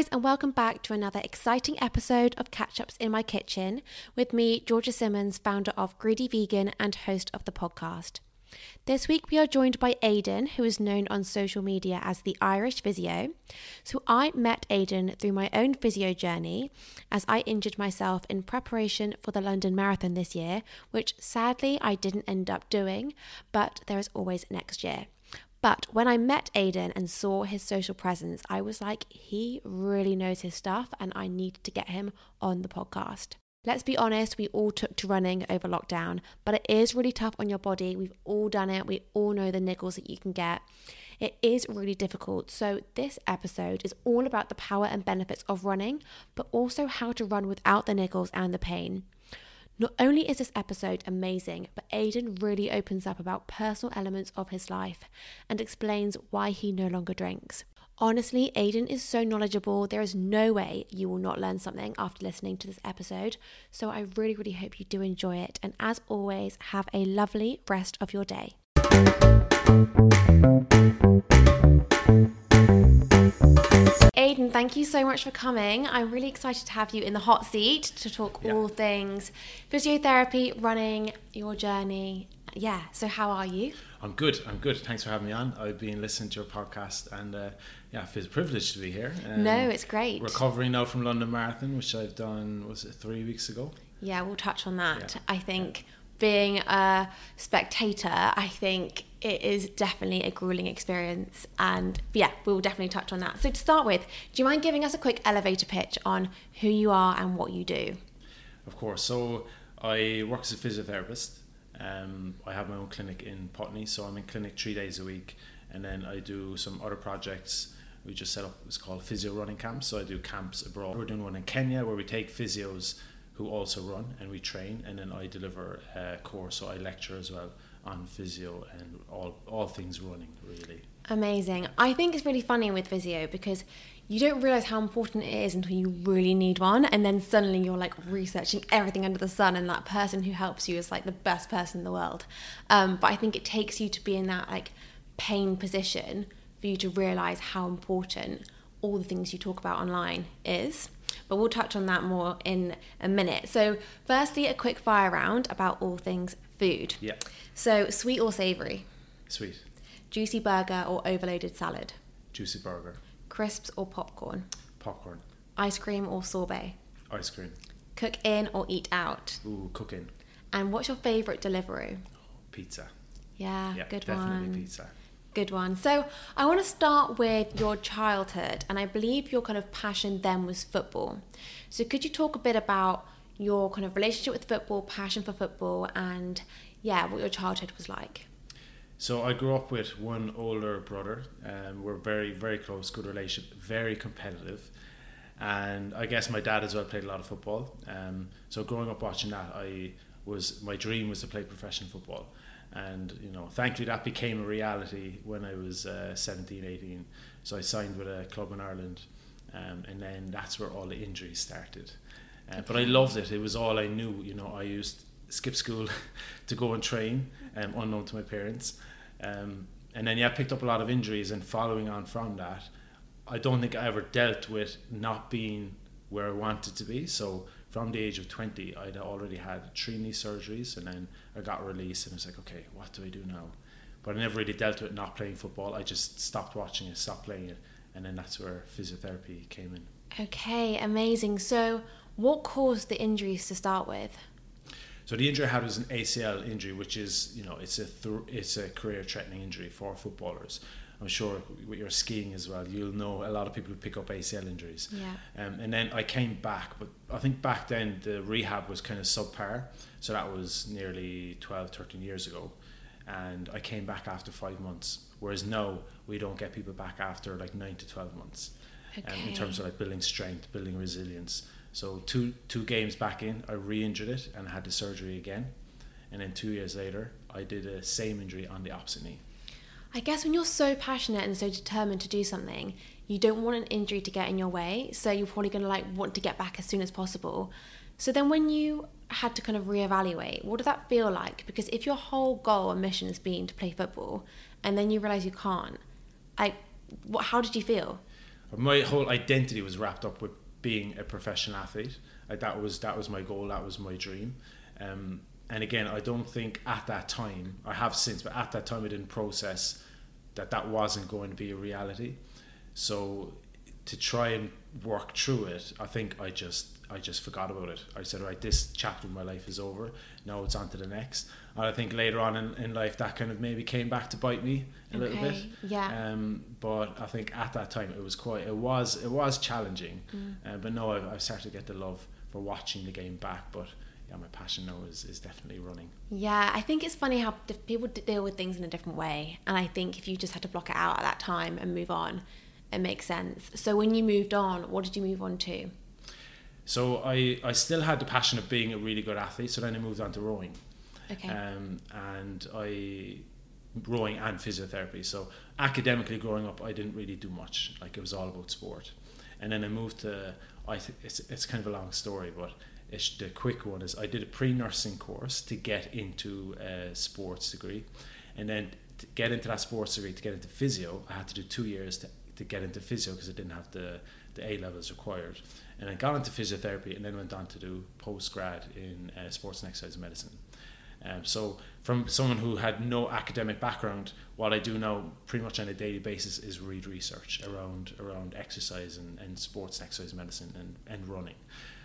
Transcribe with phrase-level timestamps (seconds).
[0.00, 3.82] guys, and welcome back to another exciting episode of Catch Ups in My Kitchen
[4.16, 8.20] with me, Georgia Simmons, founder of Greedy Vegan and host of the podcast.
[8.86, 12.34] This week we are joined by Aidan, who is known on social media as the
[12.40, 13.28] Irish Physio.
[13.84, 16.70] So I met Aidan through my own physio journey
[17.12, 21.94] as I injured myself in preparation for the London Marathon this year, which sadly I
[21.94, 23.12] didn't end up doing,
[23.52, 25.08] but there is always next year.
[25.62, 30.16] But when I met Aidan and saw his social presence, I was like, he really
[30.16, 33.34] knows his stuff and I need to get him on the podcast.
[33.66, 37.34] Let's be honest, we all took to running over lockdown, but it is really tough
[37.38, 37.94] on your body.
[37.94, 38.86] We've all done it.
[38.86, 40.62] We all know the niggles that you can get.
[41.18, 42.50] It is really difficult.
[42.50, 46.02] So, this episode is all about the power and benefits of running,
[46.34, 49.02] but also how to run without the niggles and the pain.
[49.80, 54.50] Not only is this episode amazing, but Aidan really opens up about personal elements of
[54.50, 55.04] his life
[55.48, 57.64] and explains why he no longer drinks.
[57.96, 59.86] Honestly, Aidan is so knowledgeable.
[59.86, 63.38] There is no way you will not learn something after listening to this episode.
[63.70, 65.58] So I really, really hope you do enjoy it.
[65.62, 68.56] And as always, have a lovely rest of your day.
[74.16, 75.86] Aidan, thank you so much for coming.
[75.86, 78.52] I'm really excited to have you in the hot seat to talk yeah.
[78.52, 79.32] all things
[79.72, 82.28] physiotherapy, running, your journey.
[82.54, 83.72] Yeah, so how are you?
[84.02, 84.40] I'm good.
[84.46, 84.78] I'm good.
[84.78, 85.54] Thanks for having me on.
[85.58, 87.50] I've been listening to your podcast and uh,
[87.92, 89.12] yeah, it feels a privilege to be here.
[89.28, 90.22] Um, no, it's great.
[90.22, 93.72] Recovering now from London Marathon, which I've done, was it three weeks ago?
[94.00, 95.14] Yeah, we'll touch on that.
[95.14, 95.20] Yeah.
[95.28, 95.84] I think
[96.20, 101.46] being a spectator, I think it is definitely a grueling experience.
[101.58, 103.40] And yeah, we'll definitely touch on that.
[103.40, 106.28] So, to start with, do you mind giving us a quick elevator pitch on
[106.60, 107.96] who you are and what you do?
[108.66, 109.02] Of course.
[109.02, 109.46] So,
[109.82, 111.38] I work as a physiotherapist.
[111.78, 115.04] Um, I have my own clinic in Putney, so I'm in clinic three days a
[115.04, 115.36] week.
[115.72, 117.74] And then I do some other projects.
[118.04, 119.86] We just set up, it's called Physio Running Camps.
[119.88, 120.96] So, I do camps abroad.
[120.96, 122.98] We're doing one in Kenya where we take physios
[123.40, 127.16] who also run and we train, and then I deliver a course, so I lecture
[127.16, 127.50] as well
[127.86, 130.82] on physio and all all things running really.
[131.08, 131.66] Amazing.
[131.78, 133.64] I think it's really funny with physio because
[134.08, 137.60] you don't realize how important it is until you really need one and then suddenly
[137.60, 141.04] you're like researching everything under the sun and that person who helps you is like
[141.04, 142.26] the best person in the world
[142.68, 144.72] um, but i think it takes you to be in that like
[145.16, 146.26] pain position
[146.60, 148.42] for you to realize how important
[148.82, 150.90] all the things you talk about online is
[151.30, 153.48] but we'll touch on that more in a minute.
[153.48, 156.96] So, firstly, a quick fire round about all things food.
[157.00, 157.14] Yeah.
[157.54, 158.84] So, sweet or savory?
[159.28, 159.62] Sweet.
[160.10, 161.92] Juicy burger or overloaded salad?
[162.32, 162.96] Juicy burger.
[163.28, 164.46] Crisps or popcorn?
[164.80, 165.20] Popcorn.
[165.56, 166.74] Ice cream or sorbet?
[167.12, 167.52] Ice cream.
[167.94, 169.38] Cook in or eat out?
[169.46, 170.08] Ooh, cook in.
[170.52, 171.98] And what's your favourite delivery?
[172.50, 172.88] Pizza.
[173.36, 174.38] Yeah, yeah good definitely one.
[174.40, 174.90] Definitely pizza.
[175.32, 175.76] Good one.
[175.76, 180.22] So I want to start with your childhood, and I believe your kind of passion
[180.22, 181.20] then was football.
[181.68, 183.06] So could you talk a bit about
[183.38, 186.42] your kind of relationship with football, passion for football, and
[186.82, 188.26] yeah, what your childhood was like?
[188.98, 191.22] So I grew up with one older brother.
[191.46, 194.68] Um, we're very, very close, good relationship, very competitive.
[195.38, 197.76] And I guess my dad as well played a lot of football.
[197.86, 199.92] Um, so growing up watching that, I
[200.26, 202.26] was my dream was to play professional football
[202.72, 207.04] and you know thankfully that became a reality when I was uh, 17 18
[207.42, 209.02] so I signed with a club in Ireland
[209.52, 211.90] um, and then that's where all the injuries started.
[212.52, 213.32] Uh, but I loved it.
[213.32, 214.22] It was all I knew.
[214.22, 215.88] You know I used skip school
[216.46, 218.74] to go and train um, unknown to my parents.
[219.22, 222.36] Um, and then yeah I picked up a lot of injuries and following on from
[222.36, 222.68] that
[223.30, 225.76] I don't think I ever dealt with not being
[226.08, 227.06] where I wanted to be.
[227.06, 231.40] So from the age of 20, I'd already had three knee surgeries and then I
[231.40, 233.44] got released and I was like, okay, what do I do now?
[234.02, 235.74] But I never really dealt with not playing football.
[235.74, 237.58] I just stopped watching it, stopped playing it,
[237.94, 239.86] and then that's where physiotherapy came in.
[240.24, 241.38] Okay, amazing.
[241.38, 241.82] So,
[242.16, 244.16] what caused the injuries to start with?
[245.04, 247.84] So the injury I had was an ACL injury, which is you know it's a
[247.84, 250.60] th- it's a career threatening injury for footballers.
[251.00, 253.96] I'm sure with your skiing as well, you'll know a lot of people who pick
[253.96, 254.88] up ACL injuries.
[254.92, 255.44] Yeah.
[255.44, 259.00] Um, and then I came back, but I think back then the rehab was kind
[259.00, 259.64] of subpar.
[260.00, 262.50] So that was nearly 12, 13 years ago.
[263.08, 264.98] And I came back after five months.
[265.20, 268.50] Whereas now we don't get people back after like nine to 12 months.
[268.98, 269.10] Okay.
[269.10, 271.44] Um, in terms of like building strength, building resilience.
[271.72, 275.46] So two two games back in, I re-injured it and had the surgery again.
[276.12, 279.20] And then two years later, I did a same injury on the opposite knee.
[279.94, 282.74] I guess when you're so passionate and so determined to do something,
[283.06, 284.90] you don't want an injury to get in your way.
[284.92, 287.50] So you're probably going to like want to get back as soon as possible.
[287.98, 291.44] So then when you had to kind of reevaluate, what did that feel like?
[291.46, 294.24] Because if your whole goal and mission has been to play football
[294.62, 295.78] and then you realize you can't,
[296.38, 296.54] like
[297.06, 298.00] what, how did you feel?
[298.56, 300.32] my whole identity was wrapped up with
[300.62, 301.98] being a professional athlete.
[302.28, 303.48] Like that was that was my goal.
[303.48, 304.36] That was my dream.
[304.80, 308.66] Um, and again, I don't think at that time I have since, but at that
[308.66, 309.82] time I didn't process
[310.36, 312.14] that that wasn't going to be a reality.
[312.74, 313.32] So
[313.86, 314.50] to try and
[314.84, 317.84] work through it, I think I just I just forgot about it.
[317.96, 319.92] I said, right, this chapter of my life is over.
[320.26, 321.28] Now it's on to the next.
[321.56, 324.16] And I think later on in, in life that kind of maybe came back to
[324.16, 325.06] bite me a okay.
[325.06, 325.44] little bit.
[325.62, 326.10] Yeah.
[326.10, 330.00] Um, but I think at that time it was quite it was it was challenging.
[330.14, 330.34] Mm.
[330.44, 333.52] Uh, but no, I've, I've started to get the love for watching the game back.
[333.52, 333.68] But
[334.10, 335.88] yeah, my passion now is, is definitely running.
[336.10, 337.32] Yeah, I think it's funny how
[337.66, 339.38] people deal with things in a different way.
[339.46, 341.74] And I think if you just had to block it out at that time and
[341.74, 342.22] move on,
[342.72, 343.50] it makes sense.
[343.54, 345.70] So when you moved on, what did you move on to?
[346.64, 349.50] So I, I still had the passion of being a really good athlete.
[349.50, 350.52] So then I moved on to rowing.
[351.10, 351.28] Okay.
[351.28, 353.18] Um, and I
[353.86, 355.04] rowing and physiotherapy.
[355.04, 355.28] So
[355.58, 357.74] academically growing up, I didn't really do much.
[357.80, 358.90] Like it was all about sport.
[359.40, 360.34] And then I moved to
[360.68, 362.52] I th- it's it's kind of a long story, but
[362.90, 367.84] the quick one is I did a pre-nursing course to get into a sports degree,
[368.36, 371.34] and then to get into that sports degree to get into physio, I had to
[371.34, 374.00] do two years to, to get into physio because I didn't have the
[374.34, 375.40] the A levels required,
[375.80, 379.30] and I got into physiotherapy and then went on to do post grad in uh,
[379.30, 380.30] sports and exercise medicine.
[381.04, 385.58] Um, so, from someone who had no academic background, what I do now pretty much
[385.58, 390.12] on a daily basis is read research around around exercise and, and sports and exercise
[390.12, 391.36] medicine and, and running.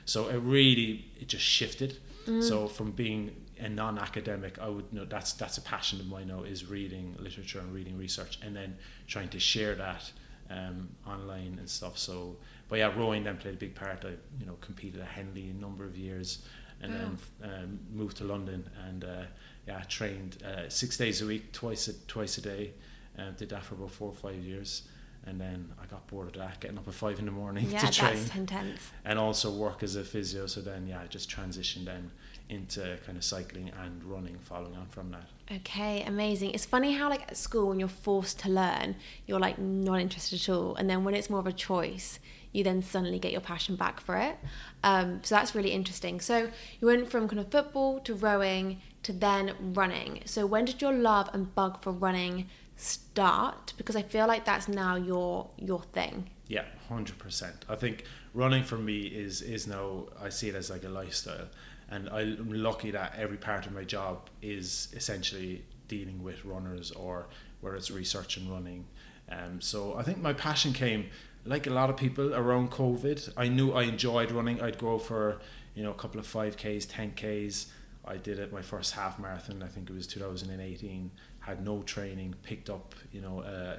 [0.06, 1.98] So it really it just shifted.
[2.26, 2.44] Mm.
[2.44, 6.44] So from being a non-academic, I would know that's that's a passion of mine now
[6.44, 10.12] is reading literature and reading research, and then trying to share that
[10.50, 11.98] um, online and stuff.
[11.98, 12.38] So,
[12.70, 14.06] but yeah, rowing then played a big part.
[14.06, 16.46] I you know competed at Henley a number of years,
[16.82, 19.24] and then um, moved to London and uh,
[19.68, 22.74] yeah trained uh, six days a week, twice a, twice a day.
[23.18, 24.84] Uh, did that for about four or five years
[25.28, 27.80] and then I got bored of that, getting up at five in the morning yeah,
[27.80, 28.16] to train.
[28.16, 28.92] That's intense.
[29.04, 30.46] And also work as a physio.
[30.48, 32.12] So then, yeah, I just transitioned then
[32.50, 35.28] into kind of cycling and running, following on from that.
[35.52, 36.52] Okay, amazing.
[36.52, 38.96] It's funny how like at school when you're forced to learn,
[39.26, 42.20] you're like not interested at all, and then when it's more of a choice,
[42.52, 44.38] you then suddenly get your passion back for it.
[44.84, 46.22] Um, so that's really interesting.
[46.22, 46.50] So
[46.80, 50.22] you went from kind of football to rowing to then running.
[50.26, 54.68] So when did your love and bug for running start because I feel like that's
[54.68, 56.30] now your your thing.
[56.48, 57.66] Yeah, hundred percent.
[57.70, 61.48] I think running for me is is now I see it as like a lifestyle,
[61.90, 67.28] and I'm lucky that every part of my job is essentially dealing with runners or
[67.62, 68.86] where it's research and running.
[69.30, 71.08] Um, so I think my passion came
[71.46, 73.34] like a lot of people around COVID.
[73.38, 74.62] I knew I enjoyed running.
[74.62, 75.40] I'd go for
[75.74, 77.68] you know a couple of five k's, ten k's.
[78.08, 79.64] I did it my first half marathon.
[79.64, 81.10] I think it was 2018
[81.46, 83.78] had no training, picked up, you know, uh,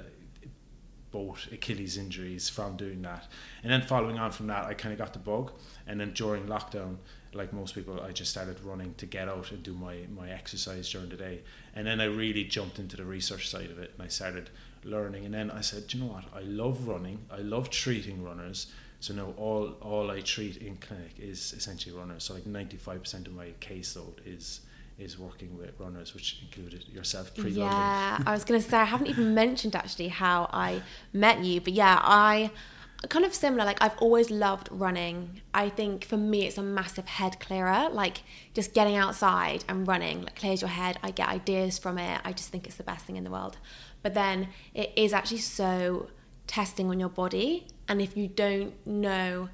[1.10, 3.26] both Achilles injuries from doing that.
[3.62, 5.52] And then following on from that, I kind of got the bug.
[5.86, 6.96] And then during lockdown,
[7.32, 10.88] like most people, I just started running to get out and do my, my exercise
[10.90, 11.40] during the day.
[11.74, 14.50] And then I really jumped into the research side of it and I started
[14.84, 15.24] learning.
[15.24, 16.24] And then I said, you know what?
[16.34, 17.18] I love running.
[17.30, 18.68] I love treating runners.
[19.00, 22.24] So now all, all I treat in clinic is essentially runners.
[22.24, 24.60] So like 95% of my caseload is
[24.98, 28.84] is working with runners, which included yourself pre Yeah, I was going to say, I
[28.84, 32.50] haven't even mentioned actually how I met you, but yeah, I
[33.08, 33.64] kind of similar.
[33.64, 35.42] Like, I've always loved running.
[35.52, 37.88] I think for me, it's a massive head clearer.
[37.90, 38.22] Like,
[38.54, 40.98] just getting outside and running, like, clears your head.
[41.02, 42.20] I get ideas from it.
[42.24, 43.58] I just think it's the best thing in the world.
[44.02, 46.08] But then it is actually so
[46.46, 47.68] testing on your body.
[47.88, 49.48] And if you don't know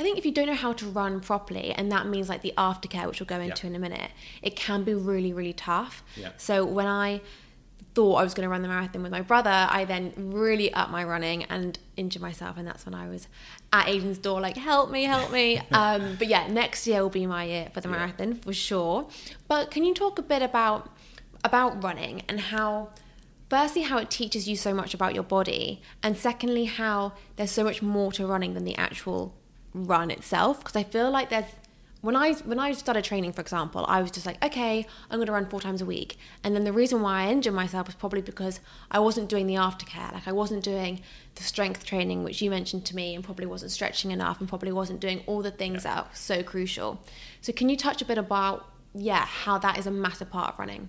[0.00, 2.54] I think if you don't know how to run properly, and that means like the
[2.56, 3.70] aftercare, which we'll go into yeah.
[3.70, 6.02] in a minute, it can be really, really tough.
[6.16, 6.30] Yeah.
[6.38, 7.20] So when I
[7.94, 10.90] thought I was going to run the marathon with my brother, I then really upped
[10.90, 13.28] my running and injured myself, and that's when I was
[13.74, 15.58] at Aidan's door, like, help me, help me.
[15.72, 17.96] um, but yeah, next year will be my year for the yeah.
[17.96, 19.06] marathon for sure.
[19.48, 20.88] But can you talk a bit about
[21.44, 22.88] about running and how?
[23.50, 27.64] Firstly, how it teaches you so much about your body, and secondly, how there's so
[27.64, 29.34] much more to running than the actual
[29.74, 31.46] run itself because I feel like there's
[32.00, 35.26] when I when I started training, for example, I was just like, okay, I'm going
[35.26, 37.94] to run four times a week, and then the reason why I injured myself was
[37.94, 38.60] probably because
[38.90, 41.00] I wasn't doing the aftercare, like I wasn't doing
[41.34, 44.72] the strength training, which you mentioned to me, and probably wasn't stretching enough, and probably
[44.72, 45.96] wasn't doing all the things yeah.
[45.96, 47.02] that are so crucial.
[47.42, 50.58] So, can you touch a bit about yeah how that is a massive part of
[50.58, 50.88] running?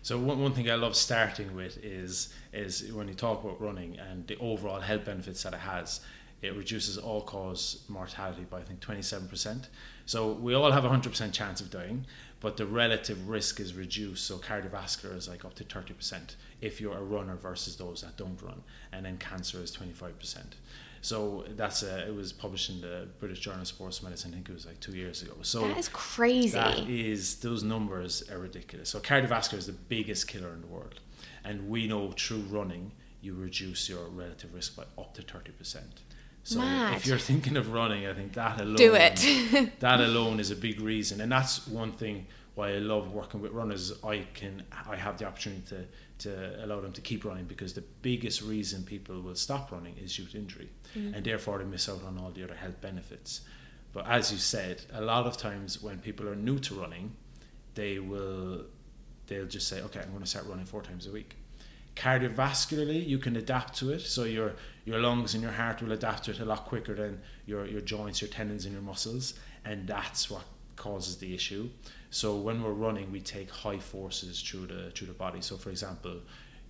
[0.00, 3.98] So one, one thing I love starting with is is when you talk about running
[3.98, 6.00] and the overall health benefits that it has
[6.44, 9.66] it reduces all cause mortality by I think 27%.
[10.06, 12.06] So we all have a 100% chance of dying,
[12.40, 14.26] but the relative risk is reduced.
[14.26, 18.40] So cardiovascular is like up to 30% if you're a runner versus those that don't
[18.42, 20.12] run, and then cancer is 25%.
[21.00, 24.30] So that's a, it was published in the British Journal of Sports Medicine.
[24.32, 25.34] I think it was like two years ago.
[25.42, 26.50] So that is crazy.
[26.52, 28.88] That is those numbers are ridiculous.
[28.88, 31.00] So cardiovascular is the biggest killer in the world,
[31.44, 36.00] and we know through running you reduce your relative risk by up to thirty percent.
[36.46, 36.96] So Mad.
[36.96, 39.16] if you're thinking of running, I think that alone Do it.
[39.80, 43.50] that alone is a big reason, and that's one thing why I love working with
[43.52, 43.92] runners.
[44.04, 45.84] I can I have the opportunity to
[46.16, 50.14] to allow them to keep running because the biggest reason people will stop running is
[50.16, 51.16] due to injury, Mm.
[51.16, 53.40] and therefore they miss out on all the other health benefits.
[53.94, 57.16] But as you said, a lot of times when people are new to running,
[57.74, 58.66] they will
[59.28, 61.36] they'll just say, okay, I'm going to start running four times a week.
[61.96, 64.52] Cardiovascularly, you can adapt to it, so your
[64.84, 67.80] your lungs and your heart will adapt to it a lot quicker than your your
[67.80, 70.44] joints, your tendons, and your muscles, and that's what
[70.76, 71.68] causes the issue.
[72.10, 75.40] So when we're running, we take high forces through the through the body.
[75.40, 76.20] So for example,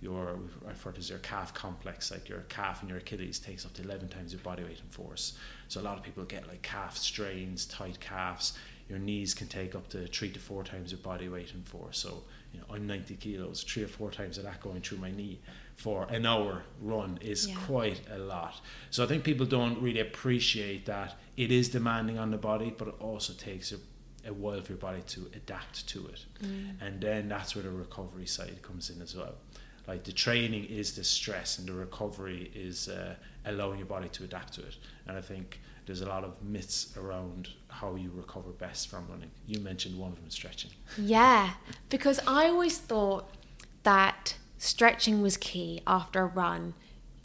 [0.01, 3.65] your I refer to as your calf complex, like your calf and your Achilles takes
[3.65, 5.37] up to eleven times your body weight in force.
[5.67, 8.57] So a lot of people get like calf strains, tight calves.
[8.87, 11.97] Your knees can take up to three to four times your body weight in force.
[11.97, 15.11] So you know I'm 90 kilos, three or four times of that going through my
[15.11, 15.41] knee
[15.75, 17.55] for an hour run is Yeah.
[17.65, 18.61] quite a lot.
[18.89, 22.87] So I think people don't really appreciate that it is demanding on the body, but
[22.87, 23.77] it also takes a,
[24.25, 26.25] a while for your body to adapt to it.
[26.81, 29.35] And then that's where the recovery side comes in as well.
[29.87, 33.15] Like the training is the stress, and the recovery is uh,
[33.45, 34.77] allowing your body to adapt to it.
[35.07, 39.29] And I think there's a lot of myths around how you recover best from running.
[39.45, 40.71] You mentioned one of them, stretching.
[40.97, 41.51] Yeah,
[41.89, 43.29] because I always thought
[43.83, 46.73] that stretching was key after a run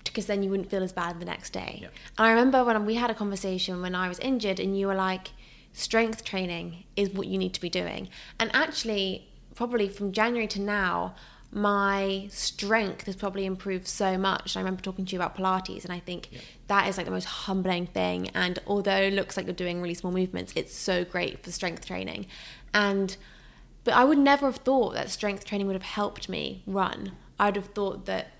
[0.05, 1.81] because then you wouldn't feel as bad the next day.
[1.83, 1.89] Yeah.
[2.19, 4.95] And I remember when we had a conversation when I was injured and you were
[4.95, 5.31] like,
[5.73, 8.09] strength training is what you need to be doing.
[8.39, 11.15] And actually, probably from January to now,
[11.53, 14.57] my strength has probably improved so much.
[14.57, 16.29] I remember talking to you about Pilates, and I think
[16.69, 18.31] that is like the most humbling thing.
[18.35, 21.87] And although it looks like you're doing really small movements, it's so great for strength
[21.87, 22.27] training.
[22.73, 23.17] And
[23.83, 27.13] but I would never have thought that strength training would have helped me run.
[27.41, 28.33] I'd have thought that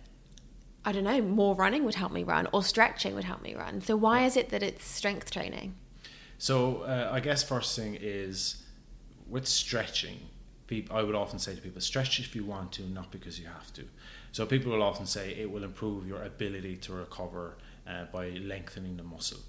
[0.85, 3.81] I don't know, more running would help me run or stretching would help me run.
[3.81, 5.75] So why is it that it's strength training?
[6.39, 8.63] So uh, I guess first thing is
[9.29, 10.19] with stretching.
[10.67, 13.47] People, I would often say to people, stretch if you want to, not because you
[13.47, 13.85] have to.
[14.33, 18.97] So people will often say it will improve your ability to recover uh, by lengthening
[18.97, 19.41] the muscle.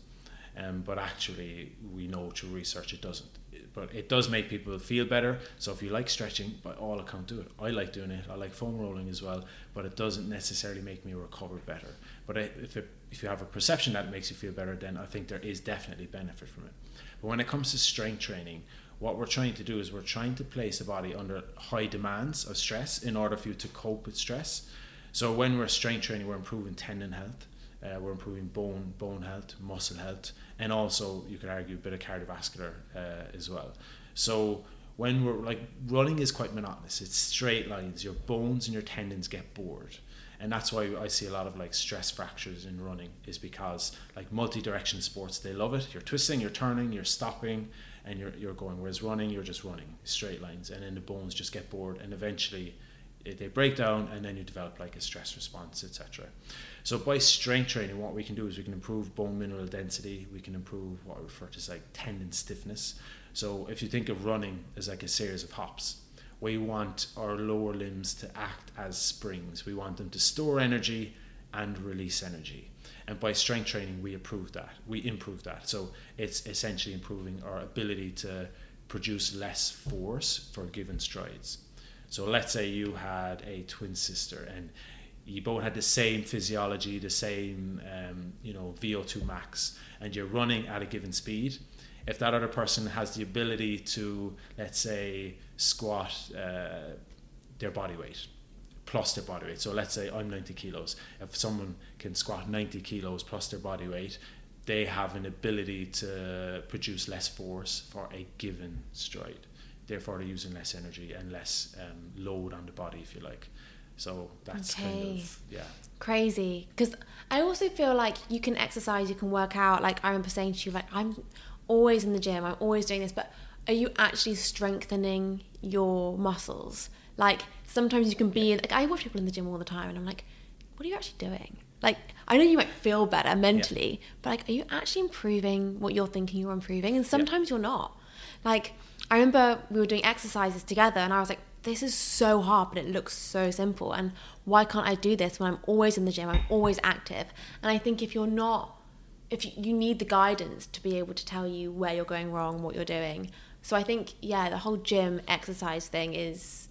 [0.57, 3.29] Um, but actually, we know through research it doesn't.
[3.73, 5.39] But it does make people feel better.
[5.57, 7.51] So if you like stretching, by all account, do it.
[7.59, 8.25] I like doing it.
[8.29, 9.45] I like foam rolling as well.
[9.73, 11.95] But it doesn't necessarily make me recover better.
[12.27, 14.97] But if it, if you have a perception that it makes you feel better, then
[14.97, 16.71] I think there is definitely benefit from it.
[17.21, 18.63] But when it comes to strength training,
[18.99, 22.45] what we're trying to do is we're trying to place the body under high demands
[22.45, 24.69] of stress in order for you to cope with stress.
[25.11, 27.47] So when we're strength training, we're improving tendon health,
[27.83, 31.93] uh, we're improving bone bone health, muscle health, and also you could argue a bit
[31.93, 33.73] of cardiovascular uh, as well.
[34.13, 34.63] So
[34.97, 37.01] when we're like running is quite monotonous.
[37.01, 38.03] It's straight lines.
[38.03, 39.97] Your bones and your tendons get bored.
[40.39, 43.95] And that's why I see a lot of like stress fractures in running is because
[44.15, 45.87] like multi-direction sports they love it.
[45.93, 47.69] You're twisting, you're turning, you're stopping,
[48.05, 48.81] and you're you're going.
[48.81, 52.11] Whereas running, you're just running straight lines, and then the bones just get bored, and
[52.11, 52.75] eventually
[53.23, 56.25] it, they break down, and then you develop like a stress response, etc.
[56.83, 60.27] So by strength training, what we can do is we can improve bone mineral density.
[60.33, 62.95] We can improve what I refer to as like tendon stiffness.
[63.33, 65.97] So if you think of running as like a series of hops,
[66.39, 69.65] we want our lower limbs to act as springs.
[69.65, 71.13] We want them to store energy
[71.53, 72.71] and release energy.
[73.07, 74.69] And by strength training, we improve that.
[74.87, 75.69] We improve that.
[75.69, 78.47] So it's essentially improving our ability to
[78.87, 81.59] produce less force for given strides.
[82.09, 84.69] So let's say you had a twin sister and
[85.25, 90.25] you both had the same physiology, the same um, you know VO2 max, and you're
[90.25, 91.57] running at a given speed.
[92.07, 96.95] If that other person has the ability to, let's say, squat uh,
[97.59, 98.27] their body weight
[98.91, 99.61] plus their body weight.
[99.61, 100.97] So let's say I'm 90 kilos.
[101.21, 104.17] If someone can squat 90 kilos plus their body weight,
[104.65, 109.47] they have an ability to produce less force for a given stride.
[109.87, 113.47] Therefore, they're using less energy and less um, load on the body, if you like.
[114.01, 115.21] So that's kind Okay.
[115.21, 115.61] of yeah.
[115.99, 116.67] Crazy.
[116.69, 116.95] Because
[117.29, 119.83] I also feel like you can exercise, you can work out.
[119.83, 121.23] Like I remember saying to you, like I'm
[121.67, 123.31] always in the gym, I'm always doing this, but
[123.67, 126.89] are you actually strengthening your muscles?
[127.15, 129.89] Like sometimes you can be like I watch people in the gym all the time,
[129.89, 130.25] and I'm like,
[130.75, 131.57] what are you actually doing?
[131.83, 135.93] Like I know you might feel better mentally, but like are you actually improving what
[135.93, 136.95] you're thinking you're improving?
[136.95, 137.95] And sometimes you're not.
[138.43, 138.73] Like
[139.11, 142.69] I remember we were doing exercises together, and I was like, this is so hard,
[142.69, 143.93] but it looks so simple.
[143.93, 144.13] And
[144.45, 146.29] why can't I do this when I'm always in the gym?
[146.29, 147.27] I'm always active.
[147.61, 148.81] And I think if you're not
[149.31, 152.61] if you, need the guidance to be able to tell you where you're going wrong,
[152.61, 153.31] what you're doing.
[153.61, 156.67] So I think yeah, the whole gym exercise thing is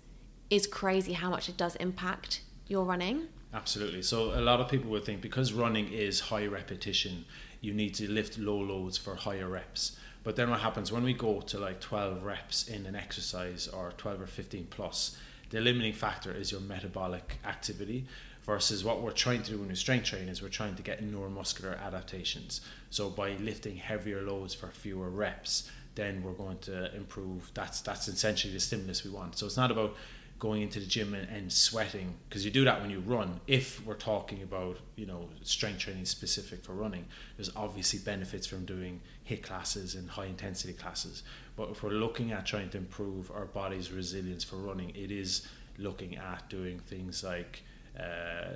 [0.51, 3.29] is crazy how much it does impact your running.
[3.55, 4.03] Absolutely.
[4.03, 7.25] So a lot of people would think because running is high repetition,
[7.61, 9.97] you need to lift low loads for higher reps.
[10.23, 13.93] But then what happens when we go to like 12 reps in an exercise or
[13.97, 15.17] 12 or 15 plus,
[15.51, 18.05] the limiting factor is your metabolic activity
[18.45, 21.03] versus what we're trying to do when we strength train is we're trying to get
[21.05, 22.61] neuromuscular adaptations.
[22.91, 27.51] So by lifting heavier loads for fewer reps, then we're going to improve.
[27.55, 29.37] That's that's essentially the stimulus we want.
[29.37, 29.97] So it's not about
[30.41, 33.41] going into the gym and, and sweating because you do that when you run.
[33.47, 37.05] If we're talking about you know strength training specific for running
[37.37, 41.23] there's obviously benefits from doing HIIT classes and high intensity classes.
[41.57, 45.47] But if we're looking at trying to improve our body's resilience for running it is
[45.79, 47.63] looking at doing things like
[47.99, 48.55] uh,